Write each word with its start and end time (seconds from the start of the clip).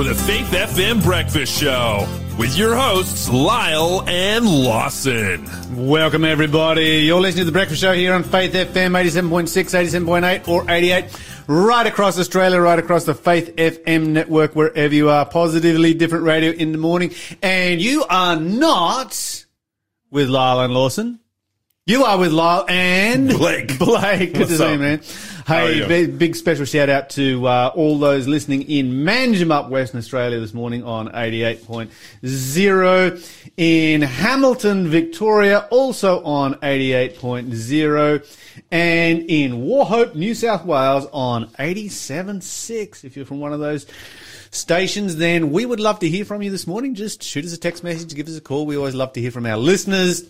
for 0.00 0.04
the 0.04 0.14
Faith 0.14 0.50
FM 0.52 1.02
Breakfast 1.02 1.60
Show 1.60 2.08
with 2.38 2.56
your 2.56 2.74
hosts, 2.74 3.28
Lyle 3.28 4.02
and 4.08 4.46
Lawson. 4.46 5.46
Welcome, 5.76 6.24
everybody. 6.24 7.00
You're 7.00 7.20
listening 7.20 7.42
to 7.42 7.44
The 7.44 7.52
Breakfast 7.52 7.82
Show 7.82 7.92
here 7.92 8.14
on 8.14 8.22
Faith 8.22 8.54
FM 8.54 8.98
87.6, 8.98 9.46
87.8, 9.46 10.48
or 10.48 10.64
88, 10.70 11.04
right 11.48 11.86
across 11.86 12.18
Australia, 12.18 12.58
right 12.62 12.78
across 12.78 13.04
the 13.04 13.12
Faith 13.12 13.54
FM 13.56 14.06
network, 14.06 14.56
wherever 14.56 14.94
you 14.94 15.10
are. 15.10 15.26
Positively 15.26 15.92
different 15.92 16.24
radio 16.24 16.50
in 16.52 16.72
the 16.72 16.78
morning. 16.78 17.12
And 17.42 17.78
you 17.78 18.02
are 18.08 18.36
not 18.36 19.44
with 20.10 20.30
Lyle 20.30 20.60
and 20.60 20.72
Lawson. 20.72 21.19
You 21.90 22.04
are 22.04 22.18
with 22.18 22.30
Lyle 22.30 22.64
and 22.68 23.28
Blake. 23.30 23.76
Blake, 23.80 24.32
good 24.32 24.42
What's 24.42 24.52
to 24.52 24.58
see 24.58 24.64
up? 24.64 24.70
you, 24.70 24.78
man. 24.78 25.00
Hey, 25.44 25.84
big, 25.88 26.20
big 26.20 26.36
special 26.36 26.64
shout 26.64 26.88
out 26.88 27.10
to 27.10 27.44
uh, 27.44 27.72
all 27.74 27.98
those 27.98 28.28
listening 28.28 28.62
in 28.70 28.92
Manjimup, 28.92 29.70
Western 29.70 29.98
Australia 29.98 30.38
this 30.38 30.54
morning 30.54 30.84
on 30.84 31.08
88.0. 31.08 33.50
In 33.56 34.02
Hamilton, 34.02 34.86
Victoria, 34.86 35.66
also 35.72 36.22
on 36.22 36.54
88.0. 36.60 38.62
And 38.70 39.24
in 39.28 39.64
Wauchope, 39.64 40.14
New 40.14 40.36
South 40.36 40.64
Wales 40.64 41.08
on 41.12 41.46
87.6. 41.58 43.02
If 43.02 43.16
you're 43.16 43.26
from 43.26 43.40
one 43.40 43.52
of 43.52 43.58
those 43.58 43.84
stations, 44.52 45.16
then 45.16 45.50
we 45.50 45.66
would 45.66 45.80
love 45.80 45.98
to 45.98 46.08
hear 46.08 46.24
from 46.24 46.40
you 46.40 46.52
this 46.52 46.68
morning. 46.68 46.94
Just 46.94 47.24
shoot 47.24 47.44
us 47.44 47.52
a 47.52 47.58
text 47.58 47.82
message, 47.82 48.14
give 48.14 48.28
us 48.28 48.36
a 48.36 48.40
call. 48.40 48.64
We 48.64 48.76
always 48.76 48.94
love 48.94 49.12
to 49.14 49.20
hear 49.20 49.32
from 49.32 49.44
our 49.44 49.56
listeners 49.56 50.22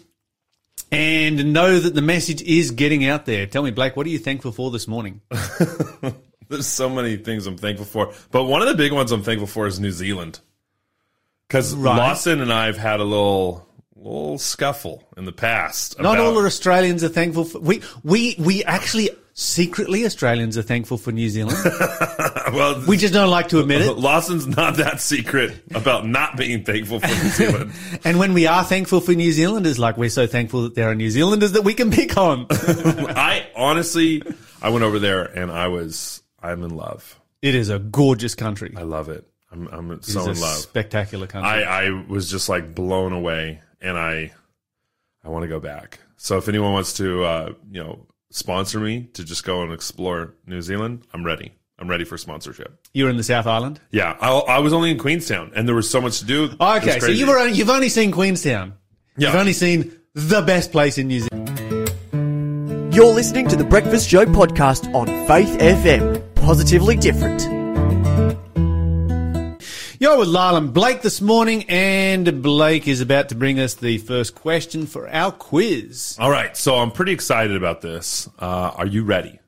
and 0.93 1.53
know 1.53 1.79
that 1.79 1.95
the 1.95 2.03
message 2.03 2.43
is 2.43 2.71
getting 2.73 3.05
out 3.07 3.27
there. 3.27 3.47
Tell 3.47 3.63
me, 3.63 3.71
Blake, 3.71 3.97
what 3.97 4.07
are 4.07 4.11
you 4.11 4.19
thankful 4.19 4.53
for 4.53 4.71
this 4.71 4.89
morning? 4.89 5.21
There's 6.49 6.67
so 6.67 6.89
many 6.89 7.17
things 7.17 7.47
I'm 7.47 7.57
thankful 7.57 7.87
for, 7.87 8.13
but 8.31 8.45
one 8.45 8.61
of 8.61 8.69
the 8.69 8.75
big 8.75 8.93
ones 8.93 9.13
I'm 9.13 9.23
thankful 9.23 9.47
for 9.47 9.67
is 9.67 9.79
New 9.79 9.93
Zealand. 9.93 10.41
Because 11.47 11.75
Right. 11.75 11.97
Lawson 11.97 12.41
and 12.41 12.53
I 12.53 12.67
have 12.67 12.77
had 12.77 13.01
a 13.01 13.05
little 13.05 13.69
little 13.95 14.39
scuffle 14.39 15.07
in 15.17 15.25
the 15.27 15.33
past. 15.33 16.01
Not 16.01 16.19
all 16.19 16.37
Australians 16.45 17.05
are 17.05 17.09
thankful 17.09 17.45
for. 17.45 17.59
We 17.61 17.83
we 18.03 18.35
we 18.39 18.65
actually 18.65 19.11
secretly 19.41 20.05
Australians 20.05 20.59
are 20.59 20.63
thankful 20.63 20.99
for 20.99 21.13
New 21.13 21.29
Zealand. 21.31 21.57
well, 22.53 22.83
We 22.87 22.97
just 22.99 23.15
don't 23.15 23.31
like 23.31 23.49
to 23.49 23.61
admit 23.61 23.81
it. 23.81 23.93
Lawson's 23.97 24.47
not 24.47 24.77
that 24.77 25.01
secret 25.01 25.55
about 25.75 26.07
not 26.07 26.37
being 26.37 26.63
thankful 26.63 27.01
for 27.01 27.07
New 27.07 27.15
Zealand. 27.31 27.73
And 28.05 28.19
when 28.19 28.35
we 28.35 28.47
are 28.47 28.63
thankful 28.65 29.01
for 29.01 29.13
New 29.13 29.33
Zealanders, 29.33 29.79
like 29.79 29.97
we're 29.97 30.11
so 30.11 30.27
thankful 30.27 30.63
that 30.65 30.75
there 30.75 30.91
are 30.91 30.95
New 30.95 31.11
Zealanders 31.11 31.53
that 31.53 31.63
we 31.63 31.75
can 31.75 31.91
pick 31.91 32.17
on. 32.17 32.47
I 32.51 33.47
honestly, 33.57 34.23
I 34.63 34.69
went 34.71 34.85
over 34.85 34.99
there 34.99 35.23
and 35.25 35.51
I 35.51 35.69
was, 35.69 36.23
I'm 36.43 36.63
in 36.63 36.77
love. 36.77 37.19
it 37.43 37.55
is 37.55 37.71
a 37.71 37.79
gorgeous 37.79 38.35
country. 38.35 38.75
I 38.77 38.83
love 38.83 39.09
it. 39.09 39.27
I'm, 39.51 39.67
I'm 39.69 39.91
It 39.93 40.05
so 40.05 40.21
in 40.31 40.39
love. 40.39 40.59
spectacular 40.59 41.27
country. 41.27 41.51
I, 41.65 41.87
I 41.87 42.05
was 42.09 42.31
just 42.31 42.49
like 42.49 42.75
blown 42.75 43.13
away, 43.13 43.61
and 43.81 43.99
I 43.99 44.33
I 45.25 45.29
want 45.29 45.43
to 45.43 45.49
go 45.49 45.59
back. 45.59 45.99
So 46.19 46.37
if 46.39 46.49
anyone 46.49 46.73
wants 46.73 46.93
to, 46.99 47.25
uh, 47.25 47.53
you 47.71 47.83
know, 47.83 48.07
sponsor 48.31 48.81
me 48.81 49.09
to 49.15 49.25
just 49.25 49.45
go 49.45 49.63
and 49.63 49.73
explore 49.73 50.35
New 50.47 50.63
Zealand, 50.63 51.07
I'm 51.13 51.25
ready. 51.25 51.53
I'm 51.79 51.89
ready 51.89 52.05
for 52.05 52.19
sponsorship. 52.19 52.87
You're 52.93 53.09
in 53.09 53.17
the 53.17 53.23
South 53.23 53.47
Island. 53.47 53.81
Yeah, 53.91 54.17
I, 54.21 54.31
I 54.31 54.59
was 54.59 54.73
only 54.73 54.91
in 54.91 54.99
Queenstown, 54.99 55.53
and 55.57 55.67
there 55.67 55.75
was 55.75 55.89
so 55.89 56.01
much 56.01 56.19
to 56.21 56.27
do. 56.27 56.45
It 56.45 56.61
Okay, 56.61 57.01
so 57.01 57.07
you 57.07 57.27
were 57.27 57.39
only, 57.39 57.53
you've 57.57 57.71
only 57.71 57.89
seen 57.89 58.13
Queenstown. 58.13 58.75
Yeah. 59.17 59.29
You've 59.29 59.37
only 59.37 59.55
seen 59.55 59.99
the 60.15 60.43
best 60.43 60.73
place 60.73 60.99
in 60.99 61.09
New 61.09 61.21
Zealand. 61.21 62.95
You're 62.95 63.15
listening 63.15 63.49
to 63.49 63.57
the 63.57 63.65
Breakfast 63.65 64.09
Show 64.09 64.27
podcast 64.27 64.93
on 64.95 65.07
Faith 65.27 65.59
FM. 65.59 66.35
Positively 66.35 66.97
different. 66.97 67.60
You're 70.01 70.17
with 70.17 70.29
Lyle 70.29 70.57
and 70.57 70.73
Blake 70.73 71.03
this 71.03 71.21
morning, 71.21 71.67
and 71.69 72.43
Blake 72.43 72.89
is 72.89 73.03
about 73.03 73.29
to 73.29 73.35
bring 73.35 73.61
us 73.61 73.75
the 73.75 73.99
first 73.99 74.35
question 74.35 74.87
for 74.87 75.07
our 75.07 75.31
quiz. 75.31 76.17
All 76.19 76.31
right, 76.31 76.57
so 76.57 76.77
I'm 76.77 76.91
pretty 76.91 77.13
excited 77.13 77.55
about 77.55 77.83
this. 77.83 78.27
Uh, 78.39 78.73
are 78.77 78.87
you 78.87 79.05
ready? 79.05 79.39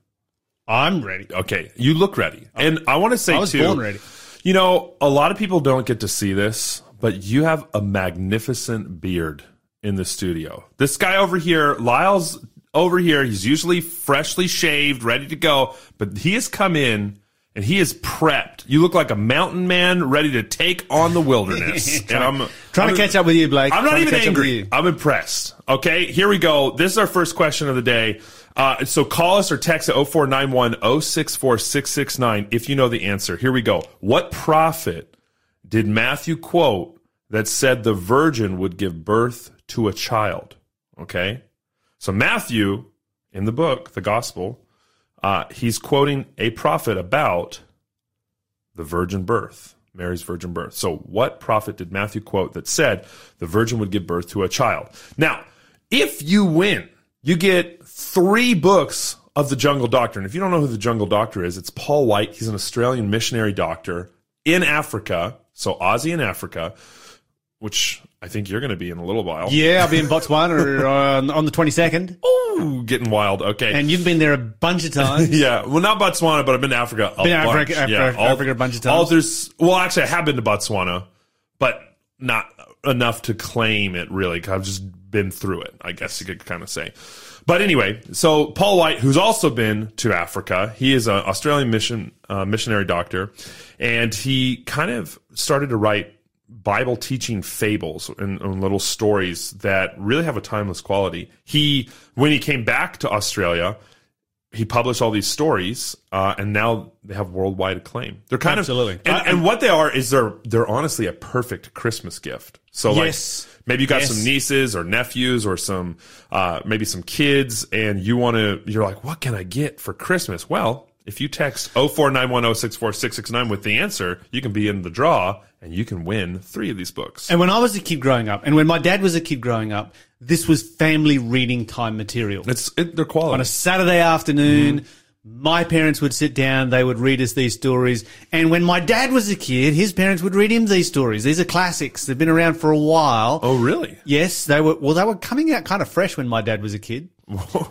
I'm 0.69 1.03
ready. 1.03 1.27
Okay, 1.33 1.73
you 1.77 1.95
look 1.95 2.19
ready, 2.19 2.49
and 2.55 2.81
I 2.87 2.97
want 2.97 3.13
to 3.13 3.19
say 3.19 3.35
I 3.35 3.39
was 3.39 3.53
too. 3.53 3.65
born 3.65 3.79
ready. 3.79 3.99
You 4.43 4.53
know, 4.53 4.93
a 5.01 5.09
lot 5.09 5.31
of 5.31 5.39
people 5.39 5.61
don't 5.61 5.87
get 5.87 6.01
to 6.01 6.09
see 6.09 6.35
this, 6.35 6.83
but 7.01 7.23
you 7.23 7.45
have 7.45 7.67
a 7.73 7.81
magnificent 7.81 9.01
beard 9.01 9.43
in 9.83 9.95
the 9.95 10.05
studio. 10.05 10.67
This 10.77 10.99
guy 10.99 11.17
over 11.17 11.39
here, 11.39 11.77
Lyle's 11.77 12.45
over 12.75 12.99
here, 12.99 13.25
he's 13.25 13.47
usually 13.47 13.81
freshly 13.81 14.49
shaved, 14.49 15.03
ready 15.03 15.29
to 15.29 15.37
go, 15.37 15.77
but 15.97 16.19
he 16.19 16.35
has 16.35 16.47
come 16.47 16.77
in 16.77 17.22
and 17.55 17.65
he 17.65 17.79
is 17.79 17.95
prepped. 17.95 18.65
You 18.67 18.81
look 18.81 18.95
like 18.95 19.11
a 19.11 19.17
mountain 19.17 19.67
man 19.69 20.09
ready 20.09 20.33
to 20.33 20.43
take 20.43 20.87
on 20.89 21.13
the 21.13 21.21
wilderness. 21.21 22.01
and 22.11 22.25
I'm 22.25 22.49
Trying 22.73 22.89
I'm- 22.89 22.97
to 22.97 23.03
catch 23.03 23.15
up 23.15 23.27
with 23.27 23.37
you, 23.37 23.49
Blake. 23.49 23.73
I'm 23.73 23.85
not 23.85 23.91
Trying 23.91 24.03
even 24.03 24.15
catch 24.15 24.29
up 24.29 24.35
with 24.35 24.45
angry. 24.45 24.69
I'm 24.73 24.87
impressed. 24.87 25.55
Okay, 25.69 26.11
here 26.11 26.29
we 26.29 26.39
go. 26.39 26.71
This 26.73 26.93
is 26.93 26.99
our 26.99 27.07
first 27.07 27.37
question 27.37 27.69
of 27.69 27.77
the 27.77 27.83
day. 27.83 28.21
Uh, 28.57 28.85
so 28.85 29.05
call 29.05 29.39
us 29.39 29.51
or 29.51 29.57
text 29.57 29.89
at 29.89 29.95
0491 29.95 31.01
064 31.01 31.59
669 31.59 32.49
if 32.51 32.69
you 32.69 32.77
know 32.77 32.89
the 32.89 33.05
answer. 33.05 33.37
Here 33.37 33.53
we 33.53 33.63
go. 33.63 33.83
What 34.01 34.31
prophet 34.31 35.17
did 35.67 35.87
Matthew 35.87 36.37
quote 36.37 37.01
that 37.31 37.49
said 37.49 37.83
the 37.83 37.95
virgin 37.95 38.59
would 38.59 38.77
give 38.77 39.05
birth 39.05 39.51
to 39.69 39.89
a 39.89 39.93
child? 39.93 40.57
Okay. 41.01 41.43
So 41.99 42.13
Matthew, 42.13 42.87
in 43.33 43.45
the 43.45 43.53
book, 43.53 43.93
the 43.93 44.01
gospel, 44.03 44.61
uh, 45.23 45.45
he's 45.53 45.79
quoting 45.79 46.27
a 46.39 46.51
prophet 46.51 46.99
about 46.99 47.61
the 48.75 48.85
virgin 48.85 49.25
birth, 49.25 49.75
Mary's 49.95 50.23
virgin 50.23 50.53
birth. 50.53 50.75
So, 50.75 50.97
what 50.97 51.41
prophet 51.41 51.77
did 51.77 51.93
Matthew 51.93 52.21
quote 52.21 52.55
that 52.55 52.67
said 52.67 53.05
the 53.39 53.47
virgin 53.47 53.79
would 53.79 53.91
give 53.91 54.07
birth 54.07 54.31
to 54.31 54.43
a 54.43 54.49
child? 54.49 54.89
Now, 55.17 55.45
if 55.91 56.23
you 56.23 56.45
win, 56.45 56.89
you 57.23 57.37
get 57.37 57.85
three 57.85 58.55
books 58.55 59.17
of 59.37 59.49
the 59.49 59.57
Jungle 59.57 59.87
Doctor. 59.87 60.19
And 60.19 60.27
if 60.27 60.35
you 60.35 60.41
don't 60.41 60.51
know 60.51 60.61
who 60.61 60.67
the 60.67 60.79
Jungle 60.79 61.07
Doctor 61.07 61.45
is, 61.45 61.57
it's 61.57 61.71
Paul 61.71 62.07
White. 62.07 62.35
He's 62.35 62.49
an 62.49 62.55
Australian 62.55 63.11
missionary 63.11 63.53
doctor 63.53 64.11
in 64.45 64.63
Africa. 64.63 65.39
So, 65.53 65.75
Aussie 65.75 66.13
in 66.13 66.21
Africa, 66.21 66.75
which 67.59 68.03
I 68.23 68.29
think 68.29 68.49
you're 68.49 68.61
going 68.61 68.71
to 68.71 68.77
be 68.77 68.91
in 68.91 68.99
a 68.99 69.05
little 69.05 69.25
while. 69.25 69.51
Yeah, 69.51 69.83
I'll 69.83 69.91
be 69.91 69.99
in 69.99 70.07
Botswana 70.07 70.89
on, 70.89 71.31
on 71.33 71.45
the 71.45 71.51
22nd, 71.51 72.19
Getting 72.87 73.11
wild. 73.11 73.43
Okay. 73.43 73.73
and 73.73 73.91
you've 73.91 74.05
been 74.05 74.19
there 74.19 74.33
a 74.33 74.39
bunch 74.39 74.85
of 74.85 74.93
times. 74.95 75.29
Yeah, 75.31 75.65
well, 75.67 75.81
not 75.81 75.99
Botswana, 76.01 76.45
but 76.45 76.55
I've 76.55 76.61
been 76.61 76.71
to 76.71 76.77
Africa. 76.77 77.13
A 77.17 77.23
Been 77.25 77.41
to 77.41 77.47
bunch. 77.47 77.71
Africa- 77.71 77.79
Africa- 77.81 77.93
yeah, 77.93 78.17
all, 78.19 78.29
Africa 78.29 78.51
a 78.51 78.55
bunch 78.55 78.75
of 78.77 78.81
times. 78.83 78.93
All 78.95 79.07
there's, 79.07 79.51
well, 79.59 79.77
actually, 79.77 80.05
I 80.05 80.07
have 80.07 80.25
been 80.25 80.37
to 80.37 80.43
Botswana, 80.43 81.05
but 81.59 81.81
not 82.19 82.47
enough 82.85 83.23
to 83.23 83.35
claim 83.35 83.95
it 83.95 84.11
really. 84.11 84.43
I've 84.47 84.65
just 84.65 84.83
been 85.11 85.31
through 85.31 85.63
it. 85.63 85.75
I 85.83 85.93
guess 85.93 86.21
you 86.21 86.27
could 86.27 86.45
kind 86.45 86.63
of 86.63 86.69
say. 86.71 86.93
But 87.47 87.61
anyway, 87.61 88.01
so 88.13 88.47
Paul 88.47 88.79
White, 88.79 88.99
who's 89.01 89.17
also 89.17 89.51
been 89.51 89.93
to 89.97 90.13
Africa, 90.13 90.73
he 90.77 90.93
is 90.95 91.07
an 91.09 91.15
Australian 91.17 91.71
mission 91.71 92.13
uh, 92.29 92.45
missionary 92.45 92.85
doctor, 92.85 93.33
and 93.81 94.15
he 94.15 94.59
kind 94.59 94.91
of 94.91 95.19
started 95.35 95.71
to 95.71 95.77
write 95.77 96.15
Bible 96.63 96.97
teaching 96.97 97.43
fables 97.43 98.11
and, 98.19 98.41
and 98.41 98.61
little 98.61 98.79
stories 98.79 99.53
that 99.53 99.95
really 99.99 100.25
have 100.25 100.37
a 100.37 100.41
timeless 100.41 100.81
quality. 100.81 101.31
He, 101.45 101.89
when 102.15 102.31
he 102.33 102.39
came 102.39 102.65
back 102.65 102.99
to 102.99 103.11
Australia, 103.11 103.77
he 104.53 104.67
published 104.67 105.01
all 105.01 105.11
these 105.11 105.27
stories, 105.27 105.97
uh, 106.13 106.35
and 106.37 106.53
now 106.53 106.93
they 107.03 107.15
have 107.15 107.31
worldwide 107.31 107.79
acclaim. 107.79 108.23
They're 108.29 108.37
kind 108.39 108.59
Absolutely. 108.59 108.95
of, 108.97 109.01
and, 109.07 109.27
and 109.27 109.45
what 109.45 109.61
they 109.61 109.71
are 109.71 109.91
is 109.91 110.11
they're 110.11 110.35
they're 110.45 110.67
honestly 110.69 111.07
a 111.07 111.13
perfect 111.15 111.73
Christmas 111.73 112.19
gift. 112.19 112.59
So 112.71 112.93
Yes. 112.93 113.47
like 113.49 113.67
maybe 113.67 113.83
you 113.85 113.87
got 113.89 114.03
Yes. 114.03 114.15
some 114.15 114.23
nieces 114.25 114.77
or 114.77 114.85
nephews 114.85 115.47
or 115.47 115.57
some 115.57 115.97
uh, 116.31 116.61
maybe 116.67 116.85
some 116.85 117.03
kids, 117.03 117.65
and 117.73 117.99
you 118.01 118.19
want 118.19 118.37
to 118.37 118.61
you're 118.67 118.85
like, 118.85 119.03
what 119.05 119.21
can 119.23 119.35
I 119.35 119.43
get 119.43 119.81
for 119.81 119.95
Christmas? 119.95 120.51
Well, 120.51 120.87
if 121.07 121.19
you 121.19 121.29
text 121.29 121.73
0491064669 121.75 123.49
with 123.51 123.63
the 123.63 123.79
answer, 123.79 124.21
you 124.31 124.41
can 124.41 124.53
be 124.53 124.69
in 124.69 124.83
the 124.83 124.91
draw 124.91 125.41
and 125.63 125.73
you 125.73 125.85
can 125.85 126.05
win 126.05 126.41
three 126.41 126.71
of 126.71 126.77
these 126.77 126.91
books. 126.91 127.31
And 127.31 127.39
when 127.39 127.49
I 127.49 127.61
was 127.61 127.77
a 127.77 127.81
kid 127.81 128.01
growing 128.01 128.29
up, 128.29 128.43
and 128.45 128.57
when 128.57 128.67
my 128.67 128.79
dad 128.79 129.01
was 129.01 129.15
a 129.15 129.21
kid 129.21 129.41
growing 129.41 129.73
up, 129.73 129.95
this 130.21 130.49
was 130.49 130.63
family 130.63 131.19
reading 131.19 131.67
time 131.67 131.97
material. 131.97 132.49
It's 132.49 132.71
it, 132.77 132.97
they're 132.97 133.05
quality. 133.05 133.35
on 133.35 133.41
a 133.41 133.45
Saturday 133.45 134.01
afternoon, 134.01 134.85
my 135.25 135.63
parents 135.63 136.01
would 136.01 136.13
sit 136.13 136.35
down, 136.35 136.71
they 136.71 136.83
would 136.83 136.99
read 136.99 137.21
us 137.21 137.33
these 137.35 137.55
stories. 137.55 138.05
And 138.33 138.51
when 138.51 138.65
my 138.65 138.81
dad 138.81 139.13
was 139.13 139.31
a 139.31 139.37
kid, 139.37 139.73
his 139.75 139.93
parents 139.93 140.23
would 140.23 140.35
read 140.35 140.51
him 140.51 140.67
these 140.67 140.89
stories. 140.89 141.23
These 141.23 141.39
are 141.39 141.45
classics. 141.45 142.07
They've 142.07 142.19
been 142.19 142.29
around 142.29 142.55
for 142.55 142.73
a 142.73 142.79
while. 142.79 143.39
oh, 143.43 143.57
really? 143.57 143.99
Yes, 144.05 144.47
they 144.47 144.61
were. 144.61 144.75
Well, 144.75 144.95
they 144.95 145.05
were 145.05 145.17
coming 145.17 145.53
out 145.53 145.65
kind 145.65 145.81
of 145.81 145.89
fresh 145.89 146.17
when 146.17 146.29
my 146.29 146.43
dad 146.43 146.61
was 146.61 146.75
a 146.75 146.81
kid, 146.81 147.09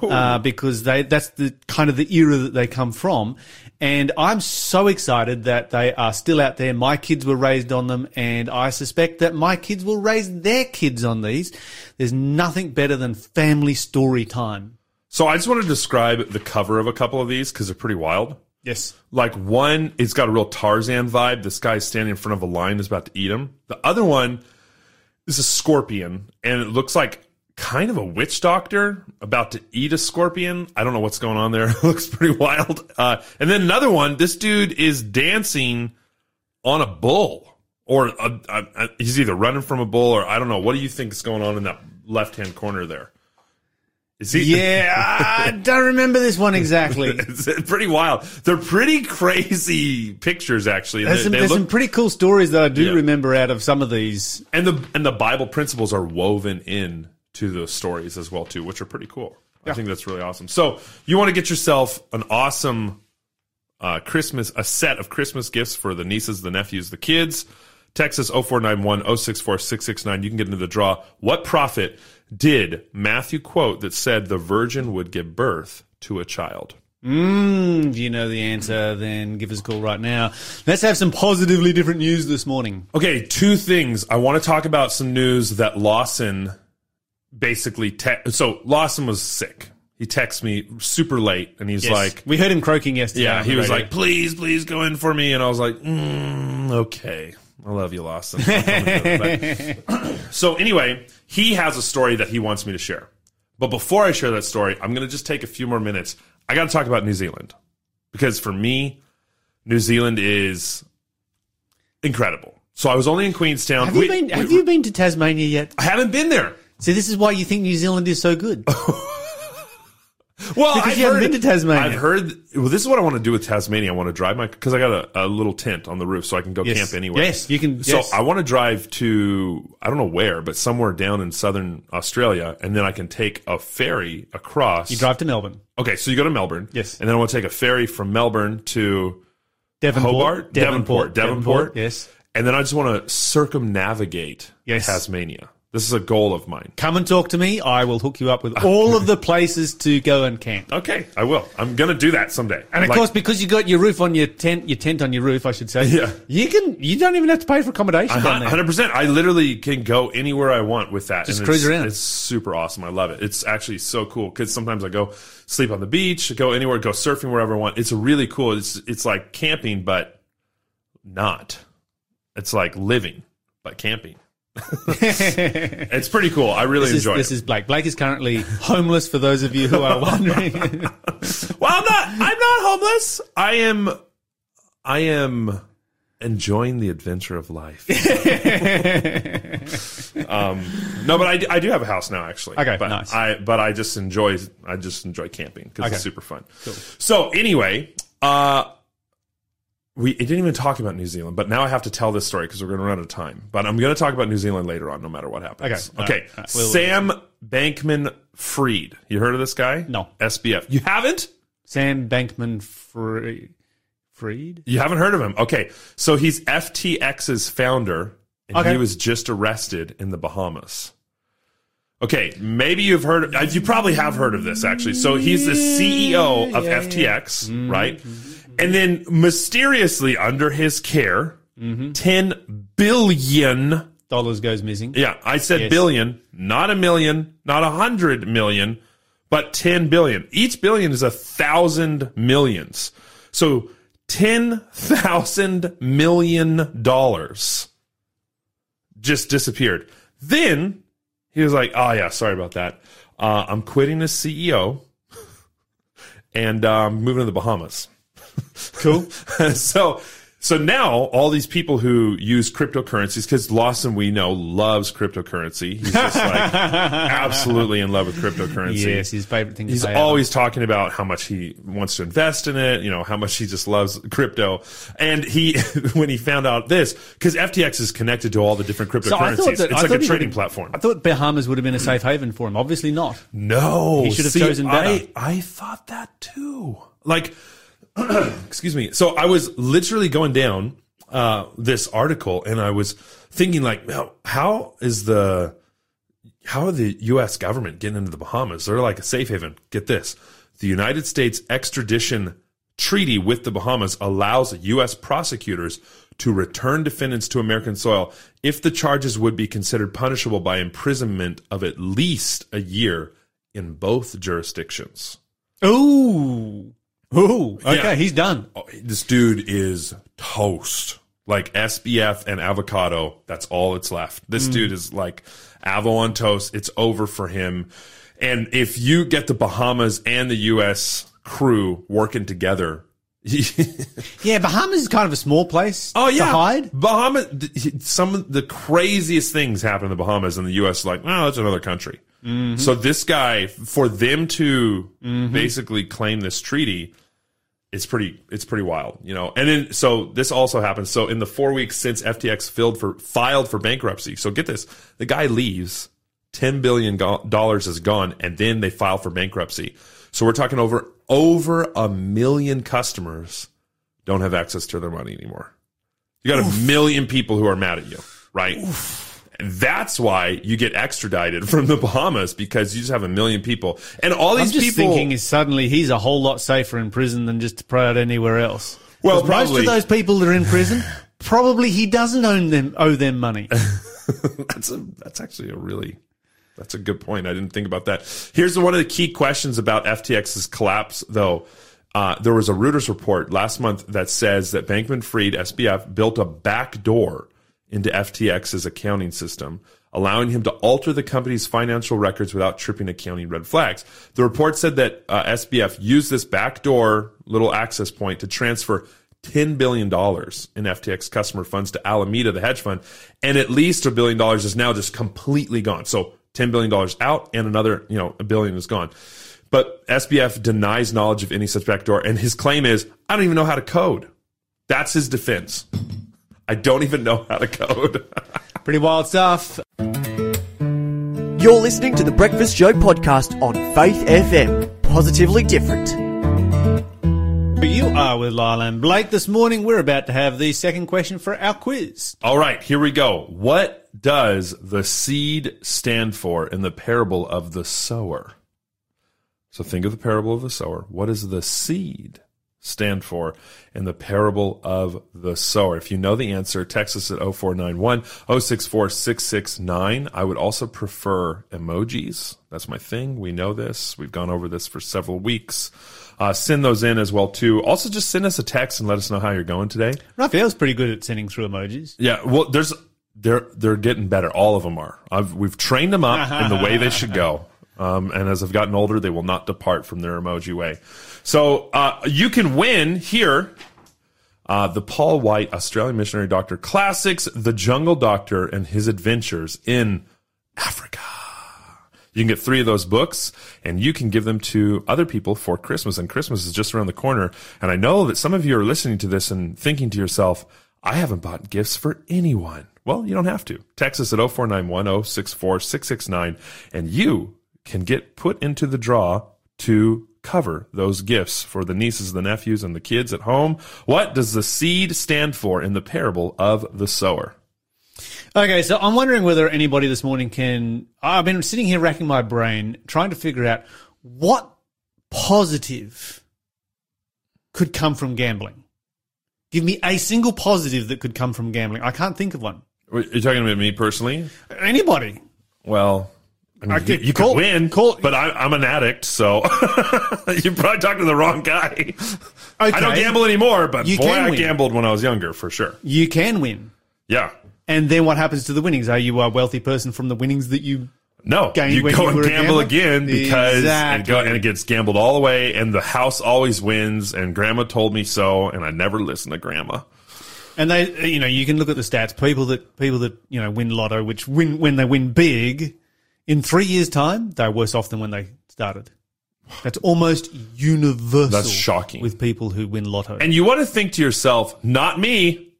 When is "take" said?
105.27-105.43, 133.07-133.43, 137.37-137.45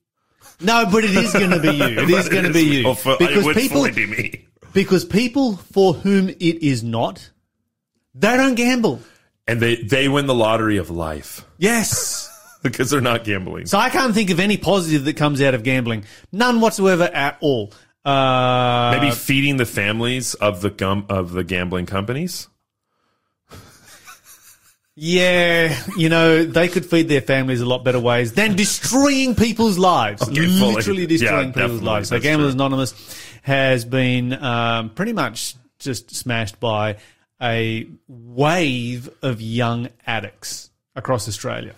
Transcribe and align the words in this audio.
no, 0.62 0.86
but 0.90 1.04
it 1.04 1.12
is 1.16 1.34
going 1.34 1.52
to 1.52 1.60
be 1.60 1.72
you. 1.76 1.84
It 2.02 2.10
is 2.10 2.30
going 2.30 2.46
to 2.46 2.54
be 2.54 2.62
you 2.62 2.90
it 2.90 3.20
because 3.20 3.46
people 3.56 3.78
fully 3.78 3.92
be 3.92 4.06
me. 4.06 4.46
because 4.74 5.04
people 5.04 5.58
for 5.58 5.94
whom 5.94 6.30
it 6.30 6.40
is 6.64 6.84
not, 6.84 7.30
they 8.16 8.38
don't 8.38 8.56
gamble. 8.56 9.02
And 9.48 9.60
they, 9.60 9.76
they 9.78 10.08
win 10.08 10.28
the 10.28 10.36
lottery 10.36 10.78
of 10.78 10.90
life 10.90 11.46
Yes. 11.58 12.30
because 12.64 12.92
they're 12.92 13.02
not 13.02 13.24
gambling. 13.26 13.66
So 13.66 13.78
I 13.78 13.90
can't 13.90 14.14
think 14.14 14.30
of 14.30 14.40
any 14.40 14.56
positive 14.56 15.04
that 15.06 15.18
comes 15.18 15.42
out 15.42 15.54
of 15.56 15.64
gambling. 15.64 16.06
None 16.32 16.62
whatsoever 16.62 17.06
at 17.06 17.38
all. 17.42 17.74
Uh, 18.04 18.98
Maybe 19.00 19.12
feeding 19.12 19.58
the 19.58 19.66
families 19.66 20.34
of 20.36 20.62
the 20.62 20.70
gum 20.70 21.06
of 21.10 21.32
the 21.32 21.44
gambling 21.44 21.86
companies. 21.86 22.48
Yeah, 24.96 25.82
you 25.98 26.10
know, 26.10 26.44
they 26.44 26.68
could 26.68 26.86
feed 26.86 27.08
their 27.08 27.22
families 27.22 27.62
a 27.62 27.66
lot 27.66 27.84
better 27.86 28.00
ways 28.00 28.34
than 28.34 28.56
destroying 28.56 29.36
people's 29.36 29.78
lives. 29.78 30.22
Okay. 30.22 30.46
Literally 30.46 31.06
destroying 31.06 31.48
Yeah, 31.48 31.64
people's 31.64 31.82
lives. 31.82 32.10
So 32.10 32.20
Gamblers 32.20 32.52
true. 32.54 32.58
Anonymous 32.58 32.94
has 33.42 33.86
been 33.86 34.34
um, 34.34 34.90
pretty 34.90 35.14
much 35.14 35.56
just 35.80 36.14
smashed 36.14 36.60
by 36.60 36.98
a 37.42 37.88
wave 38.08 39.10
of 39.22 39.42
young 39.42 39.88
addicts 40.06 40.70
across 40.96 41.28
Australia. 41.28 41.74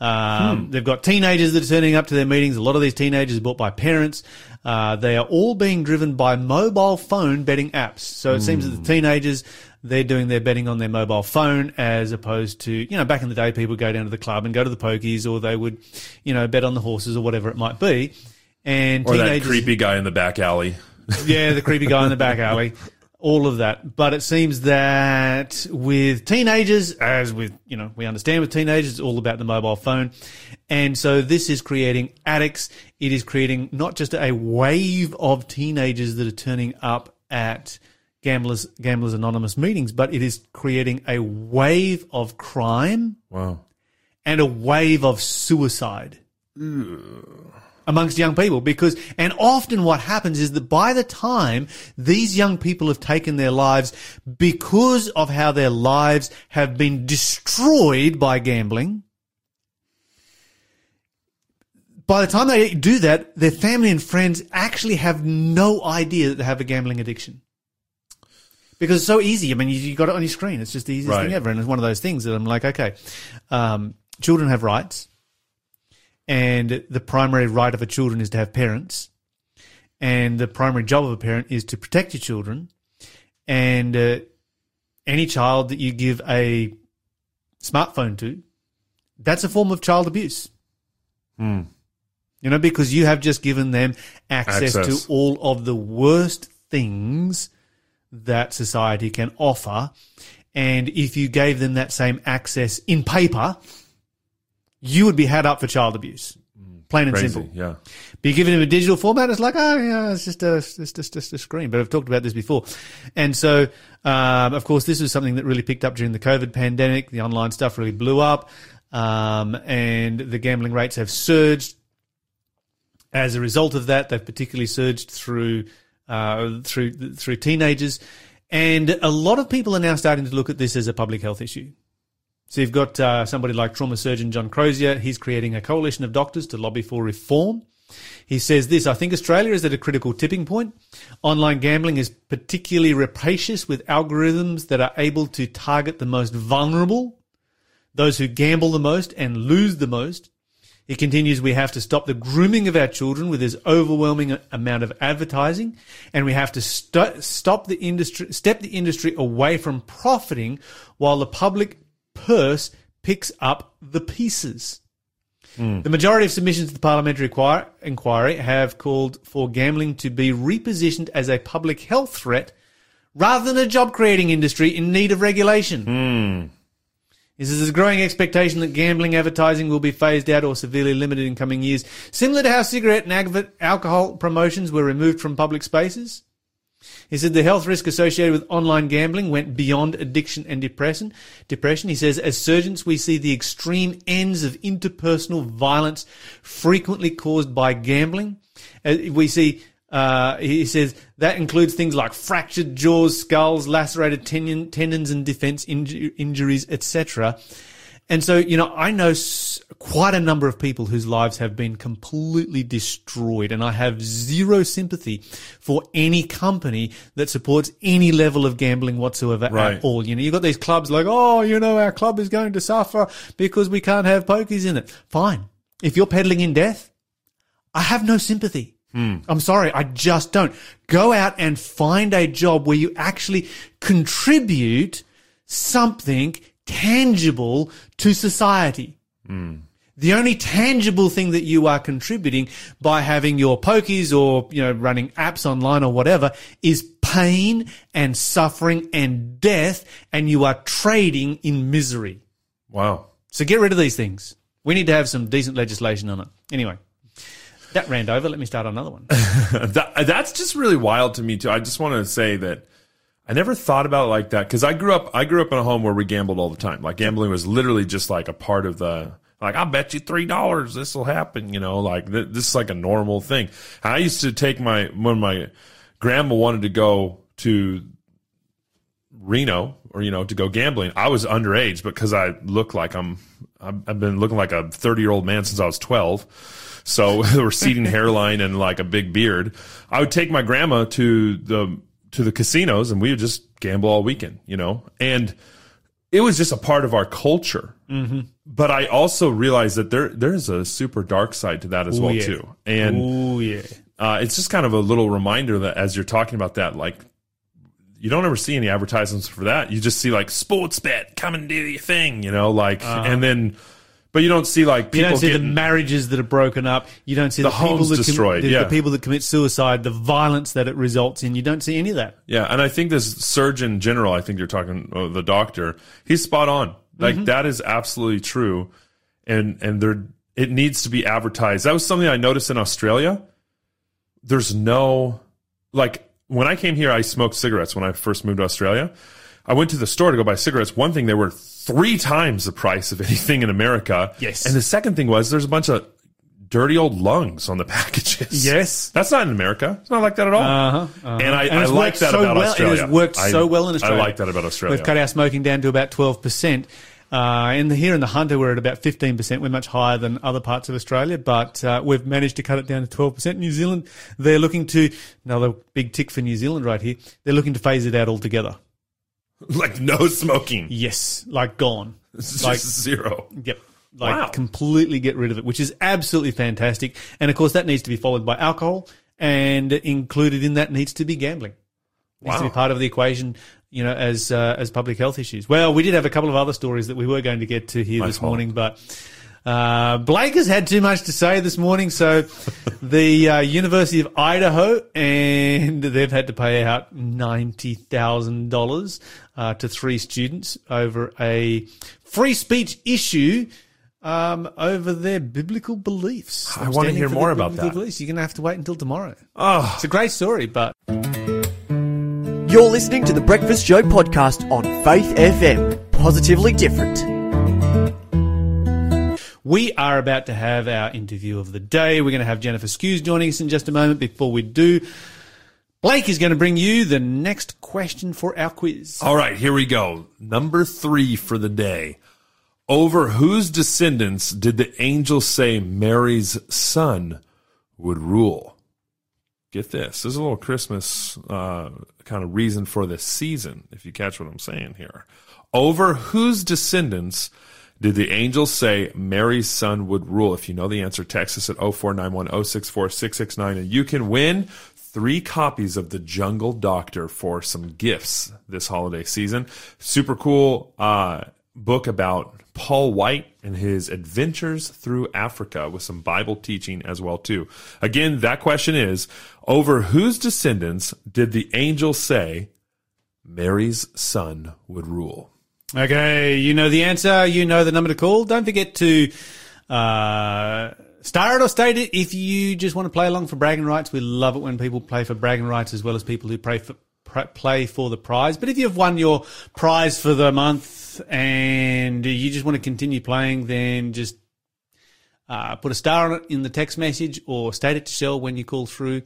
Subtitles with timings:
[0.00, 2.56] Um, They've got teenagers that are turning up to their meetings.
[2.56, 4.22] A lot of these teenagers are bought by parents.
[4.64, 8.00] Uh, they are all being driven by mobile phone betting apps.
[8.00, 9.44] So it seems that the teenagers
[9.84, 13.28] they're doing their betting on their mobile phone as opposed to you know back in
[13.28, 15.38] the day people would go down to the club and go to the pokies or
[15.38, 15.78] they would
[16.24, 18.12] you know bet on the horses or whatever it might be.
[18.64, 20.74] And Or that creepy guy in the back alley.
[21.24, 22.72] yeah, the creepy guy in the back alley,
[23.18, 23.96] all of that.
[23.96, 29.00] But it seems that with teenagers, as with, you know, we understand with teenagers, it's
[29.00, 30.12] all about the mobile phone.
[30.68, 32.68] And so this is creating addicts.
[33.00, 37.78] It is creating not just a wave of teenagers that are turning up at
[38.22, 43.60] gamblers, gamblers anonymous meetings, but it is creating a wave of crime Wow.
[44.24, 46.18] and a wave of suicide
[47.88, 51.66] amongst young people because and often what happens is that by the time
[51.96, 53.92] these young people have taken their lives
[54.36, 59.02] because of how their lives have been destroyed by gambling
[62.06, 66.34] by the time they do that their family and friends actually have no idea that
[66.36, 67.40] they have a gambling addiction
[68.78, 69.50] because it's so easy.
[69.50, 70.60] I mean, you, you got it on your screen.
[70.60, 71.24] It's just the easiest Right.
[71.24, 71.50] thing ever.
[71.50, 72.94] And it's one of those things that I'm like, okay,
[73.50, 75.08] um, children have rights.
[76.28, 79.08] And the primary right of a children is to have parents.
[80.00, 82.68] And the primary job of a parent is to protect your children.
[83.48, 84.20] And uh,
[85.06, 86.74] any child that you give a
[87.62, 88.42] smartphone to,
[89.18, 90.48] that's a form of child abuse.
[91.40, 93.94] You know, because you have just given them
[94.28, 95.06] access, Access.
[95.06, 97.50] to all of the worst things
[98.12, 99.90] that society can offer.
[100.54, 103.56] And if you gave them that same access in paper,
[104.80, 106.36] you would be had up for child abuse.
[106.88, 107.28] Plain and Crazy.
[107.28, 107.50] simple.
[107.54, 107.74] Yeah.
[108.22, 110.92] But you give it a digital format, it's like, oh, yeah, it's just a, it's
[110.92, 111.68] just, just a screen.
[111.68, 112.64] But I've talked about this before.
[113.14, 113.68] And so,
[114.04, 117.10] um, of course, this was something that really picked up during the COVID pandemic.
[117.10, 118.48] The online stuff really blew up.
[118.90, 121.76] Um, and the gambling rates have surged.
[123.12, 125.64] As a result of that, they've particularly surged through,
[126.08, 128.00] uh, through, through teenagers.
[128.50, 131.20] And a lot of people are now starting to look at this as a public
[131.20, 131.72] health issue.
[132.48, 134.98] So you've got uh, somebody like trauma surgeon John Crozier.
[134.98, 137.62] He's creating a coalition of doctors to lobby for reform.
[138.26, 140.74] He says this, I think Australia is at a critical tipping point.
[141.22, 147.18] Online gambling is particularly rapacious with algorithms that are able to target the most vulnerable,
[147.94, 150.30] those who gamble the most and lose the most.
[150.86, 154.82] He continues, we have to stop the grooming of our children with this overwhelming amount
[154.82, 155.76] of advertising,
[156.14, 160.58] and we have to st- stop the industry, step the industry away from profiting
[160.96, 161.78] while the public
[162.26, 162.70] purse
[163.02, 164.80] picks up the pieces.
[165.56, 165.80] Hmm.
[165.82, 167.30] The majority of submissions to the parliamentary
[167.82, 172.52] inquiry have called for gambling to be repositioned as a public health threat
[173.14, 175.84] rather than a job creating industry in need of regulation.
[175.84, 176.54] Hmm.
[177.38, 181.24] This is a growing expectation that gambling advertising will be phased out or severely limited
[181.24, 186.24] in coming years, similar to how cigarette and alcohol promotions were removed from public spaces.
[187.10, 191.12] He said the health risk associated with online gambling went beyond addiction and depression.
[191.48, 191.88] Depression.
[191.88, 196.06] He says, as surgeons, we see the extreme ends of interpersonal violence
[196.42, 198.36] frequently caused by gambling.
[198.84, 204.70] Uh, We see, uh, he says, that includes things like fractured jaws, skulls, lacerated tendon,
[204.70, 207.38] tendons and defense inju- injuries, etc.
[208.10, 209.12] And so, you know, I know
[209.78, 214.62] quite a number of people whose lives have been completely destroyed, and I have zero
[214.62, 215.18] sympathy
[215.60, 219.76] for any company that supports any level of gambling whatsoever Right.
[219.76, 220.06] at all.
[220.06, 222.60] You know, you've got these clubs like, oh, you know, our club is going to
[222.62, 224.88] suffer because we can't have pokies in it.
[225.08, 225.44] Fine.
[225.82, 226.90] If you're peddling in death,
[227.74, 228.74] I have no sympathy.
[228.92, 229.16] Hmm.
[229.28, 230.54] I'm sorry, I just don't.
[230.86, 233.48] Go out and find a job where you actually
[233.80, 235.04] contribute
[235.44, 236.34] something
[236.68, 238.98] tangible to society.
[239.96, 242.48] The only tangible thing that you are contributing
[242.80, 246.30] by having your pokies or, you know, running apps online or whatever
[246.62, 252.20] is pain and suffering and death, and you are trading in misery.
[252.70, 253.06] Wow.
[253.32, 254.36] So get rid of these things.
[254.62, 256.28] We need to have some decent legislation on it.
[256.52, 256.78] Anyway,
[257.72, 258.28] that ran over.
[258.28, 259.06] Let me start another one.
[259.08, 261.50] that, that's just really wild to me too.
[261.50, 262.66] I just want to say that
[263.28, 265.10] I never thought about it like that because I grew up.
[265.12, 266.80] I grew up in a home where we gambled all the time.
[266.80, 269.12] Like gambling was literally just like a part of the.
[269.40, 271.52] Like I bet you three dollars this will happen.
[271.52, 273.50] You know, like th- this is like a normal thing.
[273.84, 275.50] And I used to take my when my
[276.00, 277.84] grandma wanted to go to
[279.12, 280.92] Reno or you know to go gambling.
[280.96, 283.18] I was underage because I look like I'm.
[283.60, 286.82] I've been looking like a 30 year old man since I was 12.
[286.84, 289.56] So receding hairline and like a big beard.
[289.90, 291.80] I would take my grandma to the
[292.12, 294.40] to the casinos and we would just gamble all weekend.
[294.46, 295.34] You know, and
[296.12, 297.74] it was just a part of our culture.
[297.90, 298.20] Mm-hmm.
[298.46, 302.02] But I also realized that there there's a super dark side to that as Ooh,
[302.02, 302.26] well yeah.
[302.26, 303.62] too, and Oh yeah.
[303.98, 306.96] uh, it's just kind of a little reminder that as you're talking about that, like
[308.00, 309.72] you don't ever see any advertisements for that.
[309.72, 313.20] You just see like sports bet, come and do your thing, you know, like, and
[313.22, 313.56] then,
[314.12, 314.94] but you don't see like.
[314.94, 316.86] You don't see the marriages that are broken up.
[317.04, 318.62] You don't see the, The people homes that com- destroyed, the, yeah.
[318.64, 321.34] the people that commit suicide, the violence that it results in.
[321.34, 322.18] You don't see any of that.
[322.26, 322.44] yeah.
[322.50, 326.48] And I think this surgeon general, I think you're talking uh, the doctor, he's spot
[326.48, 326.74] on.
[326.98, 327.24] Like Mm-hmm.
[327.26, 328.70] that is absolutely true,
[329.26, 331.64] and and there it needs to be advertised.
[331.64, 333.22] That was something I noticed in Australia.
[334.24, 335.20] There's no
[335.72, 338.90] like when I came here, I smoked cigarettes when I first moved to Australia.
[339.48, 340.76] I went to the store to go buy cigarettes.
[340.76, 344.14] One thing, they were three times the price of anything in America.
[344.18, 344.46] Yes.
[344.46, 345.86] And the second thing was there's a bunch of
[346.50, 348.44] dirty old lungs on the packages.
[348.46, 348.90] Yes.
[348.90, 349.78] That's not in America.
[349.80, 350.42] It's not like that at all.
[350.42, 351.18] Uh-huh, uh-huh.
[351.20, 352.80] And I, And I like that so about well- it Australia.
[352.82, 353.98] has worked I- so well in Australia.
[354.02, 354.76] I like that about Australia.
[354.76, 356.66] We've cut our smoking down to about 12%.
[357.10, 359.40] Uh, in the, here in the Hunter, we're at about 15%.
[359.40, 362.66] We're much higher than other parts of Australia, but uh, we've managed to cut it
[362.66, 363.36] down to 12%.
[363.38, 364.90] New Zealand, they're looking to,
[365.24, 368.56] another big tick for New Zealand right here, they're looking to phase it out altogether.
[369.48, 370.66] like no smoking.
[370.70, 371.94] Yes, like gone.
[372.14, 373.28] It's Like, zero.
[373.44, 373.58] Yep.
[373.98, 374.28] Like Wow.
[374.28, 376.96] completely get rid of it, which is absolutely fantastic.
[377.20, 380.92] And of course, that needs to be followed by alcohol, and included in that needs
[380.94, 381.52] to be gambling.
[382.20, 383.36] Needs to be part of the equation,
[383.70, 385.48] you know, as uh, as public health issues.
[385.48, 387.68] Well, we did have a couple of other stories that we were going to get
[387.68, 388.30] to here My this fault.
[388.30, 388.78] morning, but
[389.46, 391.90] uh, Blake has had too much to say this morning.
[391.90, 392.22] So
[392.82, 399.00] the uh, University of Idaho, and they've had to pay out ninety thousand dollars
[399.36, 401.66] uh, to three students over a
[402.04, 403.46] free speech issue.
[404.00, 406.56] Um, over their biblical beliefs.
[406.56, 407.74] I wanna hear more about biblical that.
[407.74, 408.00] Beliefs.
[408.00, 409.16] You're going to have to wait until tomorrow.
[409.34, 415.16] Oh, It's a great story, but You're listening to the Breakfast Show podcast on Faith
[415.16, 415.90] FM.
[415.90, 417.17] Positively different.
[419.48, 422.02] We are about to have our interview of the day.
[422.02, 423.98] We're going to have Jennifer Skews joining us in just a moment.
[423.98, 424.86] Before we do,
[425.80, 428.98] Blake is going to bring you the next question for our quiz.
[429.00, 430.08] All right, here we go.
[430.20, 431.96] Number three for the day.
[432.68, 437.20] Over whose descendants did the angel say Mary's son
[437.78, 438.54] would rule?
[439.50, 440.04] Get this.
[440.04, 441.70] Is a little Christmas uh,
[442.04, 445.06] kind of reason for this season, if you catch what I'm saying here.
[445.54, 447.30] Over whose descendants
[447.80, 450.34] did the angel say Mary's son would rule?
[450.34, 454.48] If you know the answer, text us at 0491 064 669 and you can win
[454.74, 459.46] three copies of The Jungle Doctor for some gifts this holiday season.
[459.78, 466.34] Super cool uh, book about Paul White and his adventures through Africa with some Bible
[466.34, 467.46] teaching as well too.
[467.80, 469.06] Again, that question is
[469.46, 472.48] over whose descendants did the angel say
[473.24, 475.30] Mary's son would rule?
[475.76, 477.26] Okay, you know the answer.
[477.26, 478.24] You know the number to call.
[478.24, 479.12] Don't forget to
[479.68, 480.70] uh,
[481.02, 483.92] star it or state it if you just want to play along for bragging rights.
[483.92, 486.58] We love it when people play for bragging rights as well as people who play
[486.58, 486.74] for
[487.34, 488.38] play for the prize.
[488.38, 489.24] But if you've won your
[489.56, 494.16] prize for the month and you just want to continue playing, then just
[495.28, 498.20] uh, put a star on it in the text message or state it to Shell
[498.20, 499.02] when you call through,